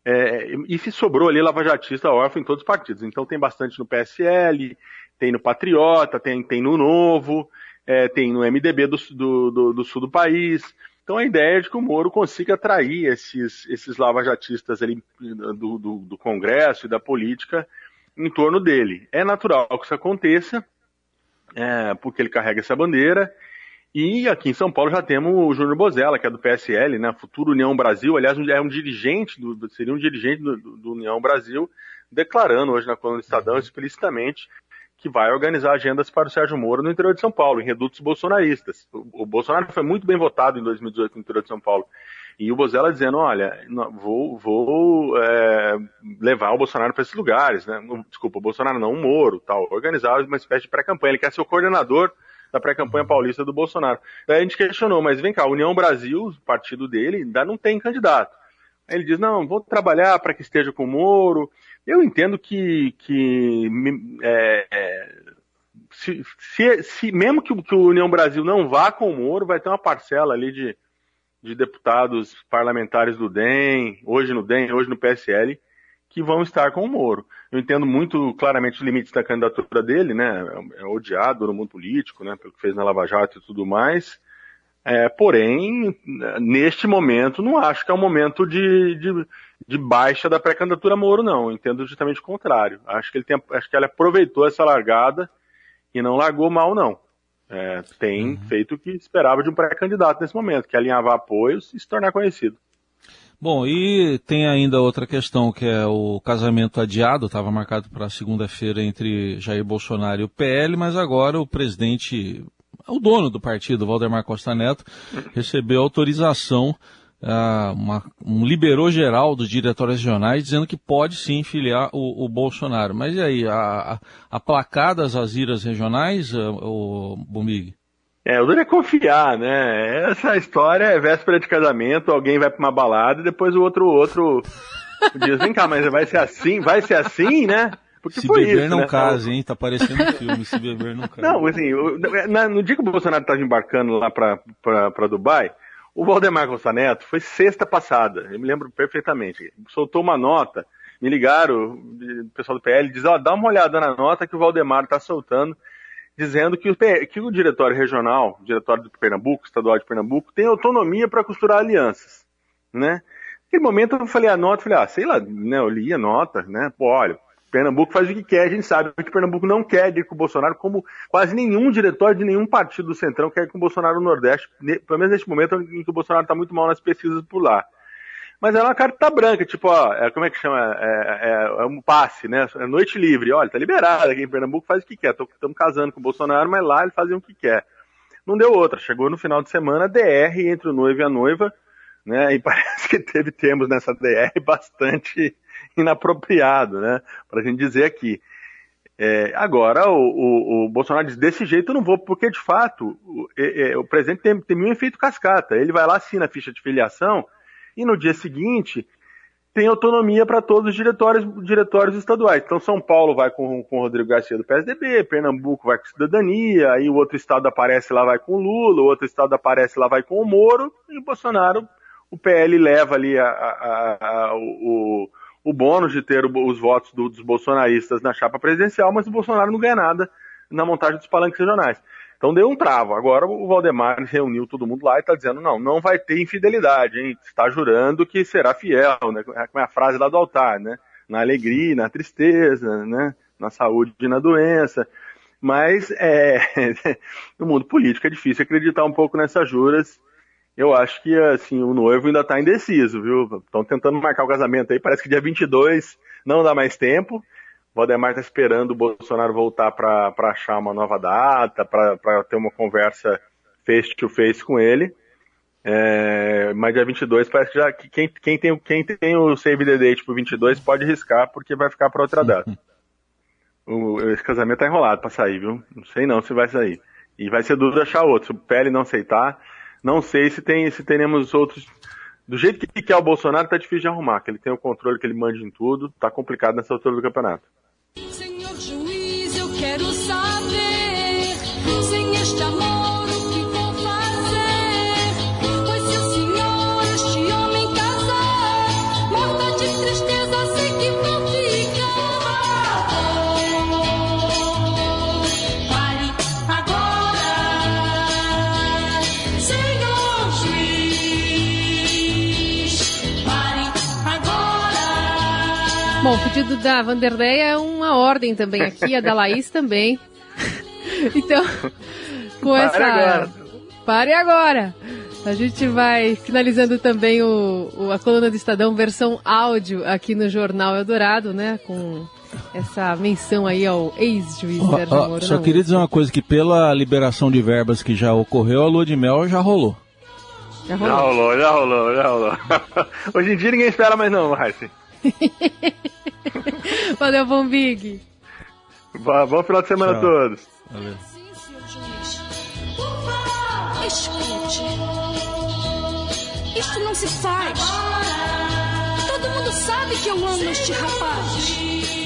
é, 0.04 0.54
e 0.68 0.78
se 0.78 0.92
sobrou 0.92 1.28
ali 1.28 1.42
lavajatista 1.42 2.10
órfão 2.10 2.40
em 2.40 2.44
todos 2.44 2.62
os 2.62 2.66
partidos. 2.66 3.02
Então 3.02 3.26
tem 3.26 3.40
bastante 3.40 3.76
no 3.76 3.84
PSL, 3.84 4.78
tem 5.18 5.32
no 5.32 5.40
Patriota, 5.40 6.20
tem, 6.20 6.44
tem 6.44 6.62
no 6.62 6.76
Novo, 6.76 7.50
é, 7.84 8.06
tem 8.06 8.32
no 8.32 8.48
MDB 8.48 8.86
do, 8.86 8.96
do, 9.10 9.50
do, 9.50 9.72
do 9.72 9.84
sul 9.84 10.02
do 10.02 10.10
país. 10.10 10.62
Então 11.02 11.18
a 11.18 11.24
ideia 11.24 11.58
é 11.58 11.60
de 11.60 11.68
que 11.68 11.76
o 11.76 11.82
Moro 11.82 12.08
consiga 12.08 12.54
atrair 12.54 13.06
esses, 13.06 13.68
esses 13.68 13.96
lavajatistas 13.96 14.80
ali 14.80 15.02
do, 15.20 15.76
do, 15.76 15.98
do 15.98 16.16
Congresso 16.16 16.86
e 16.86 16.88
da 16.88 17.00
política 17.00 17.66
em 18.16 18.30
torno 18.30 18.60
dele. 18.60 19.08
É 19.10 19.24
natural 19.24 19.66
que 19.66 19.86
isso 19.86 19.94
aconteça, 19.94 20.64
é, 21.54 21.94
porque 21.94 22.22
ele 22.22 22.28
carrega 22.28 22.60
essa 22.60 22.76
bandeira. 22.76 23.32
E 23.94 24.28
aqui 24.28 24.50
em 24.50 24.54
São 24.54 24.70
Paulo 24.70 24.90
já 24.90 25.02
temos 25.02 25.32
o 25.34 25.52
Júnior 25.52 25.76
Bozella, 25.76 26.18
que 26.18 26.26
é 26.26 26.30
do 26.30 26.38
PSL, 26.38 26.98
né, 26.98 27.12
futuro 27.12 27.50
União 27.50 27.76
Brasil, 27.76 28.16
aliás, 28.16 28.38
é 28.38 28.60
um 28.60 28.68
dirigente, 28.68 29.40
do, 29.40 29.68
seria 29.70 29.92
um 29.92 29.98
dirigente 29.98 30.42
do, 30.42 30.56
do 30.56 30.92
União 30.92 31.20
Brasil, 31.20 31.68
declarando 32.10 32.72
hoje 32.72 32.86
na 32.86 32.96
coluna 32.96 33.20
do 33.20 33.24
Estadão 33.24 33.58
explicitamente 33.58 34.48
que 35.00 35.08
vai 35.08 35.32
organizar 35.32 35.72
agendas 35.72 36.10
para 36.10 36.28
o 36.28 36.30
Sérgio 36.30 36.58
Moro 36.58 36.82
no 36.82 36.90
interior 36.90 37.14
de 37.14 37.20
São 37.20 37.32
Paulo, 37.32 37.60
em 37.60 37.64
redutos 37.64 38.00
bolsonaristas. 38.00 38.86
O, 38.92 39.22
o 39.22 39.26
Bolsonaro 39.26 39.72
foi 39.72 39.82
muito 39.82 40.06
bem 40.06 40.16
votado 40.16 40.58
em 40.58 40.62
2018 40.62 41.14
no 41.14 41.20
interior 41.20 41.42
de 41.42 41.48
São 41.48 41.58
Paulo. 41.58 41.86
E 42.40 42.50
o 42.50 42.56
Bozella 42.56 42.90
dizendo, 42.90 43.18
olha, 43.18 43.52
vou, 44.00 44.38
vou 44.38 45.22
é, 45.22 45.76
levar 46.18 46.52
o 46.52 46.56
Bolsonaro 46.56 46.94
para 46.94 47.02
esses 47.02 47.12
lugares, 47.12 47.66
né? 47.66 47.78
Desculpa, 48.08 48.38
o 48.38 48.40
Bolsonaro 48.40 48.78
não, 48.78 48.94
o 48.94 48.96
Moro, 48.96 49.38
tal, 49.40 49.68
organizar 49.70 50.18
uma 50.22 50.38
espécie 50.38 50.62
de 50.62 50.70
pré-campanha. 50.70 51.10
Ele 51.10 51.18
quer 51.18 51.30
ser 51.30 51.42
o 51.42 51.44
coordenador 51.44 52.10
da 52.50 52.58
pré-campanha 52.58 53.04
paulista 53.04 53.44
do 53.44 53.52
Bolsonaro. 53.52 53.98
Daí 54.26 54.38
a 54.38 54.40
gente 54.40 54.56
questionou, 54.56 55.02
mas 55.02 55.20
vem 55.20 55.34
cá, 55.34 55.46
União 55.46 55.74
Brasil, 55.74 56.28
o 56.28 56.40
partido 56.40 56.88
dele, 56.88 57.18
ainda 57.18 57.44
não 57.44 57.58
tem 57.58 57.78
candidato. 57.78 58.34
Aí 58.88 58.96
ele 58.96 59.04
diz, 59.04 59.18
não, 59.18 59.46
vou 59.46 59.60
trabalhar 59.60 60.18
para 60.18 60.32
que 60.32 60.40
esteja 60.40 60.72
com 60.72 60.84
o 60.84 60.88
Moro, 60.88 61.50
eu 61.86 62.02
entendo 62.02 62.38
que, 62.38 62.92
que 62.92 63.70
é, 64.22 64.66
é, 64.70 65.14
se, 65.90 66.22
se, 66.38 66.82
se, 66.84 67.12
mesmo 67.12 67.42
que, 67.42 67.54
que, 67.62 67.74
o 67.74 67.88
União 67.88 68.08
Brasil 68.08 68.42
não 68.42 68.66
vá 68.66 68.90
com 68.90 69.10
o 69.10 69.16
Moro, 69.16 69.44
vai 69.44 69.60
ter 69.60 69.68
uma 69.68 69.76
parcela 69.76 70.32
ali 70.32 70.50
de, 70.50 70.76
de 71.42 71.54
deputados 71.54 72.36
parlamentares 72.50 73.16
do 73.16 73.28
DEM, 73.28 73.98
hoje 74.04 74.32
no 74.32 74.42
DEM, 74.42 74.72
hoje 74.72 74.88
no 74.88 74.96
PSL, 74.96 75.58
que 76.08 76.22
vão 76.22 76.42
estar 76.42 76.70
com 76.72 76.84
o 76.84 76.88
Moro. 76.88 77.24
Eu 77.50 77.58
entendo 77.58 77.86
muito 77.86 78.34
claramente 78.34 78.74
os 78.74 78.82
limites 78.82 79.12
da 79.12 79.24
candidatura 79.24 79.82
dele, 79.82 80.12
né? 80.12 80.44
É, 80.76 80.82
é 80.82 80.84
odiado 80.84 81.46
no 81.46 81.54
mundo 81.54 81.68
político, 81.68 82.24
né? 82.24 82.36
Pelo 82.36 82.52
que 82.52 82.60
fez 82.60 82.74
na 82.74 82.84
Lava 82.84 83.06
Jato 83.06 83.38
e 83.38 83.42
tudo 83.42 83.64
mais. 83.64 84.20
É, 84.84 85.08
porém, 85.08 85.96
neste 86.40 86.86
momento, 86.86 87.42
não 87.42 87.58
acho 87.58 87.84
que 87.84 87.90
é 87.90 87.94
um 87.94 87.98
momento 87.98 88.46
de, 88.46 88.94
de, 88.96 89.26
de 89.68 89.78
baixa 89.78 90.28
da 90.28 90.40
pré-candidatura 90.40 90.96
Moro, 90.96 91.22
não. 91.22 91.52
Entendo 91.52 91.86
justamente 91.86 92.20
o 92.20 92.24
contrário. 92.24 92.80
Acho 92.86 93.12
que 93.12 93.18
ele 93.18 93.24
tem, 93.24 93.40
acho 93.52 93.70
que 93.70 93.76
ele 93.76 93.86
aproveitou 93.86 94.46
essa 94.46 94.64
largada 94.64 95.30
e 95.94 96.02
não 96.02 96.16
largou 96.16 96.50
mal, 96.50 96.74
não. 96.74 96.98
É, 97.50 97.82
tem 97.98 98.28
uhum. 98.28 98.36
feito 98.48 98.76
o 98.76 98.78
que 98.78 98.90
esperava 98.90 99.42
de 99.42 99.50
um 99.50 99.54
pré-candidato 99.54 100.20
nesse 100.20 100.34
momento, 100.34 100.68
que 100.68 100.76
é 100.76 100.78
alinhava 100.78 101.14
apoios 101.14 101.74
e 101.74 101.80
se 101.80 101.88
tornar 101.88 102.12
conhecido. 102.12 102.56
Bom, 103.40 103.66
e 103.66 104.18
tem 104.20 104.46
ainda 104.46 104.80
outra 104.80 105.06
questão, 105.06 105.50
que 105.50 105.64
é 105.64 105.84
o 105.86 106.20
casamento 106.20 106.80
adiado, 106.80 107.26
estava 107.26 107.50
marcado 107.50 107.88
para 107.88 108.10
segunda-feira 108.10 108.82
entre 108.82 109.40
Jair 109.40 109.64
Bolsonaro 109.64 110.20
e 110.20 110.24
o 110.24 110.28
PL, 110.28 110.76
mas 110.76 110.94
agora 110.94 111.40
o 111.40 111.46
presidente 111.46 112.44
o 112.86 112.98
dono 112.98 113.30
do 113.30 113.40
partido, 113.40 113.86
Valdemar 113.86 114.24
Costa 114.24 114.54
Neto, 114.54 114.84
recebeu 115.34 115.82
autorização, 115.82 116.74
uh, 117.22 117.72
uma, 117.72 118.02
um 118.24 118.44
liberou 118.44 118.90
geral 118.90 119.36
dos 119.36 119.48
diretórios 119.48 119.98
regionais, 119.98 120.44
dizendo 120.44 120.66
que 120.66 120.76
pode 120.76 121.16
sim 121.16 121.42
filiar 121.42 121.90
o, 121.92 122.24
o 122.24 122.28
Bolsonaro. 122.28 122.94
Mas 122.94 123.14
e 123.14 123.20
aí, 123.20 123.46
a, 123.46 123.54
a, 123.54 124.00
aplacadas 124.30 125.16
as 125.16 125.34
iras 125.36 125.64
regionais, 125.64 126.32
uh, 126.32 126.50
o 126.62 127.16
Bombig? 127.28 127.74
É, 128.24 128.40
o 128.40 128.46
duro 128.46 128.60
é 128.60 128.64
confiar, 128.64 129.38
né? 129.38 130.10
Essa 130.10 130.36
história 130.36 130.84
é 130.84 131.00
véspera 131.00 131.40
de 131.40 131.48
casamento, 131.48 132.10
alguém 132.10 132.38
vai 132.38 132.50
para 132.50 132.58
uma 132.58 132.72
balada 132.72 133.20
e 133.20 133.24
depois 133.24 133.54
o 133.54 133.62
outro, 133.62 133.86
outro 133.86 134.42
diz, 135.16 135.38
vem 135.38 135.54
cá, 135.54 135.66
mas 135.66 135.90
vai 135.90 136.04
ser 136.04 136.18
assim, 136.18 136.60
vai 136.60 136.82
ser 136.82 136.94
assim, 136.94 137.46
né? 137.46 137.70
Porque 138.02 138.20
se 138.20 138.28
beber 138.28 138.64
isso, 138.64 138.68
não 138.70 138.78
né? 138.78 138.86
case, 138.86 139.30
hein? 139.30 139.42
Tá 139.42 139.54
parecendo 139.54 140.02
um 140.02 140.12
filme, 140.12 140.44
se 140.44 140.58
beber 140.58 140.94
não 140.96 141.06
case. 141.06 141.20
Não, 141.20 141.46
assim, 141.46 141.70
no 142.50 142.62
dia 142.62 142.74
que 142.74 142.82
o 142.82 142.90
Bolsonaro 142.90 143.22
estava 143.22 143.40
embarcando 143.40 143.92
lá 143.92 144.10
para 144.10 145.06
Dubai, 145.08 145.50
o 145.94 146.04
Valdemar 146.04 146.46
Costa 146.48 146.72
Neto 146.72 147.04
foi 147.04 147.20
sexta 147.20 147.66
passada, 147.66 148.28
eu 148.32 148.38
me 148.38 148.46
lembro 148.46 148.70
perfeitamente. 148.70 149.52
Soltou 149.68 150.02
uma 150.02 150.16
nota, 150.16 150.66
me 151.00 151.08
ligaram, 151.08 151.74
o 151.74 152.30
pessoal 152.34 152.58
do 152.58 152.62
PL, 152.62 152.88
diz, 152.90 153.04
ó, 153.04 153.18
dá 153.18 153.34
uma 153.34 153.48
olhada 153.48 153.80
na 153.80 153.94
nota 153.94 154.26
que 154.26 154.36
o 154.36 154.38
Valdemar 154.38 154.84
está 154.84 155.00
soltando, 155.00 155.56
dizendo 156.16 156.56
que 156.56 156.70
o, 156.70 156.76
que 156.76 157.20
o 157.20 157.30
diretório 157.30 157.76
regional, 157.76 158.38
o 158.40 158.44
diretório 158.44 158.82
do 158.82 158.90
Pernambuco, 158.90 159.46
estadual 159.46 159.78
de 159.78 159.84
Pernambuco, 159.84 160.32
tem 160.32 160.46
autonomia 160.46 161.08
para 161.08 161.24
costurar 161.24 161.58
alianças, 161.58 162.26
né? 162.72 163.02
Naquele 163.44 163.62
momento 163.62 163.96
eu 163.96 164.06
falei 164.06 164.30
a 164.30 164.36
nota, 164.36 164.62
falei, 164.62 164.78
ah, 164.78 164.86
sei 164.86 165.04
lá, 165.04 165.18
né, 165.18 165.58
eu 165.58 165.68
li 165.68 165.92
a 165.92 165.98
nota, 165.98 166.42
né, 166.42 166.72
pô, 166.78 166.86
olha, 166.86 167.18
Pernambuco 167.50 167.92
faz 167.92 168.08
o 168.08 168.14
que 168.14 168.22
quer, 168.22 168.46
a 168.46 168.48
gente 168.48 168.64
sabe 168.64 168.92
que 168.92 169.10
Pernambuco 169.10 169.46
não 169.46 169.64
quer 169.64 169.96
ir 169.96 170.04
com 170.04 170.14
o 170.14 170.18
Bolsonaro, 170.18 170.54
como 170.54 170.84
quase 171.08 171.34
nenhum 171.34 171.70
diretor 171.70 172.14
de 172.14 172.24
nenhum 172.24 172.46
partido 172.46 172.88
do 172.88 172.94
Centrão 172.94 173.30
quer 173.30 173.44
ir 173.44 173.48
com 173.48 173.58
o 173.58 173.60
Bolsonaro 173.60 173.96
no 173.96 174.04
Nordeste, 174.06 174.48
pelo 174.86 174.98
menos 174.98 175.12
neste 175.12 175.28
momento 175.28 175.60
em 175.60 175.82
que 175.82 175.90
o 175.90 175.92
Bolsonaro 175.92 176.24
está 176.24 176.34
muito 176.34 176.54
mal 176.54 176.68
nas 176.68 176.80
pesquisas 176.80 177.22
por 177.22 177.42
lá. 177.42 177.64
Mas 178.40 178.54
é 178.54 178.62
uma 178.62 178.74
carta 178.74 179.10
branca, 179.10 179.44
tipo, 179.44 179.68
ó, 179.68 179.92
é, 179.92 180.10
como 180.10 180.24
é 180.24 180.30
que 180.30 180.38
chama? 180.38 180.74
É, 180.80 180.86
é, 181.20 181.62
é, 181.62 181.66
um 181.66 181.82
passe, 181.82 182.26
né? 182.26 182.48
É 182.56 182.66
noite 182.66 182.98
livre. 182.98 183.32
Olha, 183.32 183.50
tá 183.50 183.58
liberado 183.58 184.10
aqui 184.10 184.22
em 184.22 184.28
Pernambuco, 184.28 184.66
faz 184.66 184.82
o 184.82 184.86
que 184.86 184.96
quer. 184.96 185.10
Estamos 185.10 185.54
casando 185.54 185.92
com 185.92 186.00
o 186.00 186.02
Bolsonaro, 186.02 186.48
mas 186.48 186.64
lá 186.64 186.82
ele 186.82 186.90
fazia 186.90 187.14
o 187.14 187.20
que 187.20 187.34
quer. 187.34 187.66
Não 188.26 188.38
deu 188.38 188.50
outra. 188.52 188.78
Chegou 188.78 189.10
no 189.10 189.18
final 189.18 189.42
de 189.42 189.50
semana, 189.50 189.86
DR 189.86 190.40
entre 190.40 190.70
o 190.70 190.72
noivo 190.72 191.00
e 191.00 191.04
a 191.04 191.08
noiva, 191.10 191.52
né? 192.06 192.34
E 192.34 192.38
parece 192.40 192.88
que 192.88 192.98
teve 192.98 193.30
termos 193.30 193.68
nessa 193.68 193.92
DR 193.92 194.32
bastante 194.42 195.36
inapropriado, 195.76 196.80
né? 196.80 197.00
Para 197.28 197.40
a 197.40 197.42
gente 197.42 197.58
dizer 197.58 197.84
aqui. 197.84 198.20
É, 199.02 199.32
agora, 199.34 199.88
o, 199.88 199.96
o, 199.96 200.66
o, 200.66 200.68
Bolsonaro 200.68 201.06
diz, 201.06 201.16
desse 201.16 201.46
jeito 201.46 201.70
eu 201.70 201.74
não 201.74 201.82
vou, 201.82 201.96
porque 201.96 202.30
de 202.30 202.38
fato 202.38 202.98
o, 203.02 203.28
é, 203.38 203.74
o 203.74 203.82
presidente 203.82 204.20
tem, 204.20 204.38
tem 204.38 204.56
um 204.56 204.70
efeito 204.70 204.98
cascata. 204.98 205.56
Ele 205.56 205.72
vai 205.72 205.86
lá, 205.86 205.96
assina 205.96 206.26
a 206.26 206.28
ficha 206.28 206.52
de 206.52 206.60
filiação 206.60 207.26
e 207.74 207.84
no 207.84 207.96
dia 207.96 208.12
seguinte 208.12 208.86
tem 209.52 209.66
autonomia 209.66 210.24
para 210.24 210.40
todos 210.40 210.70
os 210.70 210.76
diretórios, 210.76 211.26
diretórios 211.44 211.96
estaduais. 211.96 212.42
Então 212.44 212.60
São 212.60 212.80
Paulo 212.80 213.14
vai 213.14 213.30
com, 213.30 213.64
com 213.64 213.78
o 213.78 213.82
Rodrigo 213.82 214.08
Garcia 214.08 214.36
do 214.36 214.44
PSDB, 214.44 215.02
Pernambuco 215.04 215.68
vai 215.68 215.78
com 215.78 215.86
Cidadania, 215.86 216.72
aí 216.72 216.88
o 216.88 216.94
outro 216.94 217.16
estado 217.16 217.48
aparece 217.48 217.92
lá 217.92 218.04
vai 218.04 218.18
com 218.18 218.34
o 218.34 218.40
Lula, 218.40 218.82
o 218.82 218.86
outro 218.86 219.06
estado 219.06 219.34
aparece 219.34 219.78
lá 219.78 219.88
vai 219.88 220.02
com 220.02 220.20
o 220.20 220.26
Moro, 220.26 220.72
e 220.88 220.98
o 220.98 221.02
Bolsonaro, 221.02 221.66
o 222.10 222.18
PL 222.18 222.58
leva 222.58 222.94
ali 222.94 223.18
a, 223.18 223.26
a, 223.26 223.98
a, 224.00 224.34
o, 224.36 225.08
o 225.42 225.52
bônus 225.52 225.92
de 225.92 226.02
ter 226.02 226.24
os 226.24 226.58
votos 226.58 226.92
do, 226.92 227.08
dos 227.08 227.20
bolsonaristas 227.20 228.02
na 228.02 228.12
chapa 228.12 228.38
presidencial, 228.38 228.92
mas 228.92 229.06
o 229.06 229.10
Bolsonaro 229.10 229.50
não 229.50 229.58
ganha 229.58 229.76
nada 229.76 230.10
na 230.50 230.64
montagem 230.64 230.98
dos 230.98 231.06
palanques 231.06 231.38
regionais. 231.38 231.80
Então 232.16 232.34
deu 232.34 232.50
um 232.50 232.56
travo. 232.56 232.94
Agora 232.94 233.26
o 233.26 233.48
Valdemar 233.48 234.04
reuniu 234.04 234.46
todo 234.46 234.66
mundo 234.66 234.84
lá 234.84 234.96
e 234.96 235.00
está 235.00 235.14
dizendo: 235.14 235.40
não, 235.40 235.58
não 235.58 235.80
vai 235.80 235.98
ter 235.98 236.20
infidelidade, 236.20 237.00
hein? 237.00 237.16
Está 237.24 237.48
jurando 237.48 238.04
que 238.04 238.24
será 238.24 238.52
fiel, 238.52 238.98
né? 239.12 239.22
Como 239.22 239.58
é 239.58 239.62
a 239.62 239.68
frase 239.68 239.96
lá 239.96 240.08
do 240.08 240.18
altar, 240.18 240.60
né? 240.60 240.78
Na 241.08 241.20
alegria, 241.20 241.74
na 241.74 241.88
tristeza, 241.88 242.84
né? 242.84 243.14
Na 243.38 243.48
saúde 243.48 243.94
e 243.98 244.08
na 244.08 244.18
doença. 244.18 244.86
Mas 245.40 245.90
é, 245.92 246.40
no 247.38 247.46
mundo 247.46 247.64
político 247.64 248.06
é 248.06 248.10
difícil 248.10 248.42
acreditar 248.42 248.84
um 248.84 248.92
pouco 248.92 249.16
nessas 249.16 249.48
juras 249.48 249.98
eu 250.56 250.74
acho 250.74 251.02
que 251.02 251.14
assim, 251.14 251.62
o 251.62 251.72
noivo 251.72 252.06
ainda 252.06 252.20
está 252.20 252.40
indeciso, 252.40 253.00
viu? 253.02 253.42
Estão 253.44 253.64
tentando 253.64 254.00
marcar 254.00 254.24
o 254.24 254.28
casamento 254.28 254.72
aí, 254.72 254.80
parece 254.80 255.02
que 255.02 255.08
dia 255.08 255.20
22 255.20 255.98
não 256.24 256.42
dá 256.42 256.54
mais 256.54 256.76
tempo. 256.76 257.16
O 257.16 257.22
Valdemar 257.76 258.10
está 258.10 258.20
esperando 258.20 258.72
o 258.72 258.74
Bolsonaro 258.74 259.32
voltar 259.32 259.70
para 259.72 260.12
achar 260.30 260.58
uma 260.58 260.74
nova 260.74 260.98
data, 260.98 261.64
para 261.64 262.24
ter 262.24 262.36
uma 262.36 262.50
conversa 262.50 263.20
face 263.64 263.94
to 263.94 264.08
face 264.08 264.44
com 264.44 264.58
ele. 264.58 264.94
É, 265.62 266.52
mas 266.54 266.72
dia 266.74 266.84
22 266.84 267.28
parece 267.28 267.52
que 267.52 267.58
já 267.58 267.70
quem, 267.72 268.08
quem, 268.08 268.38
tem, 268.38 268.58
quem 268.58 268.84
tem 268.84 269.16
o 269.16 269.36
save 269.36 269.64
the 269.64 269.76
date 269.76 270.04
pro 270.04 270.14
22 270.14 270.58
pode 270.58 270.86
riscar 270.86 271.30
porque 271.30 271.54
vai 271.54 271.70
ficar 271.70 271.90
para 271.90 272.02
outra 272.02 272.24
data. 272.24 272.50
O, 273.66 274.00
esse 274.10 274.24
casamento 274.24 274.58
tá 274.58 274.66
enrolado 274.66 275.00
para 275.00 275.10
sair, 275.10 275.38
viu? 275.38 275.62
Não 275.76 275.84
sei 275.84 276.04
não 276.04 276.20
se 276.20 276.32
vai 276.32 276.48
sair. 276.48 276.80
E 277.16 277.30
vai 277.30 277.40
ser 277.42 277.54
duro 277.54 277.80
achar 277.80 278.02
outro. 278.02 278.26
Se 278.26 278.32
o 278.32 278.34
PL 278.34 278.68
não 278.68 278.80
aceitar, 278.80 279.38
não 279.82 280.02
sei 280.02 280.30
se 280.30 280.42
tem 280.42 280.70
se 280.70 280.84
teremos 280.84 281.32
outros. 281.34 281.66
Do 282.26 282.38
jeito 282.38 282.66
que 282.66 282.82
quer 282.82 282.96
o 282.96 283.02
Bolsonaro, 283.02 283.48
tá 283.48 283.56
difícil 283.56 283.80
de 283.80 283.88
arrumar, 283.88 284.20
que 284.20 284.30
ele 284.30 284.38
tem 284.38 284.52
o 284.52 284.58
controle, 284.58 284.98
que 284.98 285.06
ele 285.06 285.14
manda 285.14 285.36
em 285.38 285.50
tudo, 285.50 285.92
tá 285.98 286.10
complicado 286.10 286.54
nessa 286.54 286.74
altura 286.74 286.94
do 286.94 287.02
campeonato. 287.02 287.44
Senhor 288.10 288.54
juiz, 288.54 289.36
eu 289.36 289.48
quero 289.58 289.84
saber, 289.86 291.34
sem 291.82 292.14
este 292.14 292.42
amor. 292.42 292.79
Bom, 316.02 316.14
o 316.14 316.18
pedido 316.18 316.56
da 316.56 316.80
Vanderleia 316.82 317.42
é 317.52 317.56
uma 317.58 317.94
ordem 317.96 318.34
também 318.34 318.62
aqui, 318.62 318.94
a 318.94 319.00
da 319.00 319.12
Laís 319.14 319.50
também. 319.50 319.98
Então, 321.14 321.42
com 322.42 322.50
Pare 322.52 322.64
essa. 322.64 322.84
agora. 322.84 323.30
Pare 323.86 324.12
agora! 324.12 324.74
A 325.24 325.32
gente 325.34 325.66
vai 325.68 326.14
finalizando 326.16 326.78
também 326.78 327.22
o, 327.22 327.70
o- 327.76 327.90
a 327.92 327.98
coluna 327.98 328.28
do 328.28 328.36
Estadão, 328.36 328.74
versão 328.74 329.18
áudio, 329.24 329.86
aqui 329.86 330.14
no 330.14 330.28
Jornal 330.28 330.74
Eldorado, 330.76 331.32
né? 331.32 331.58
Com 331.66 332.04
essa 332.52 332.94
menção 332.96 333.46
aí 333.46 333.64
ao 333.66 333.94
ex-juiz 333.96 334.60
Ó, 334.62 334.76
Sérgio 334.76 334.96
ó, 334.96 335.08
Moro. 335.08 335.24
só 335.24 335.38
queria 335.38 335.60
USP. 335.60 335.62
dizer 335.64 335.76
uma 335.76 335.88
coisa, 335.88 336.10
que 336.12 336.20
pela 336.20 336.74
liberação 336.74 337.30
de 337.30 337.40
verbas 337.40 337.82
que 337.82 337.94
já 337.94 338.12
ocorreu, 338.12 338.62
a 338.62 338.68
lua 338.68 338.84
de 338.84 338.96
mel 338.96 339.28
já 339.28 339.40
rolou. 339.40 339.76
Já 340.66 340.76
Já 340.76 340.86
rolou. 340.94 341.06
rolou, 341.06 341.38
já 341.38 341.50
rolou, 341.50 341.94
já 341.94 342.08
rolou. 342.08 342.36
Hoje 343.14 343.32
em 343.32 343.36
dia 343.36 343.50
ninguém 343.52 343.68
espera 343.68 343.96
mais 343.96 344.10
não, 344.10 344.32
Raíssa. 344.34 344.68
Valeu, 346.98 347.26
Bombig! 347.26 348.00
Bom 348.98 349.26
bom 349.26 349.42
final 349.42 349.62
de 349.62 349.68
semana 349.68 349.92
a 349.92 350.00
Tchau. 350.00 350.02
todos. 350.10 350.40
Valeu. 350.70 350.96
Escute. 353.86 354.62
Isto 356.58 356.80
não 356.80 356.94
se 356.94 357.06
faz. 357.08 357.58
Todo 359.06 359.30
mundo 359.30 359.52
sabe 359.52 359.96
que 359.96 360.08
eu 360.08 360.14
amo 360.26 360.44
este 360.50 360.72
rapaz. 360.72 361.99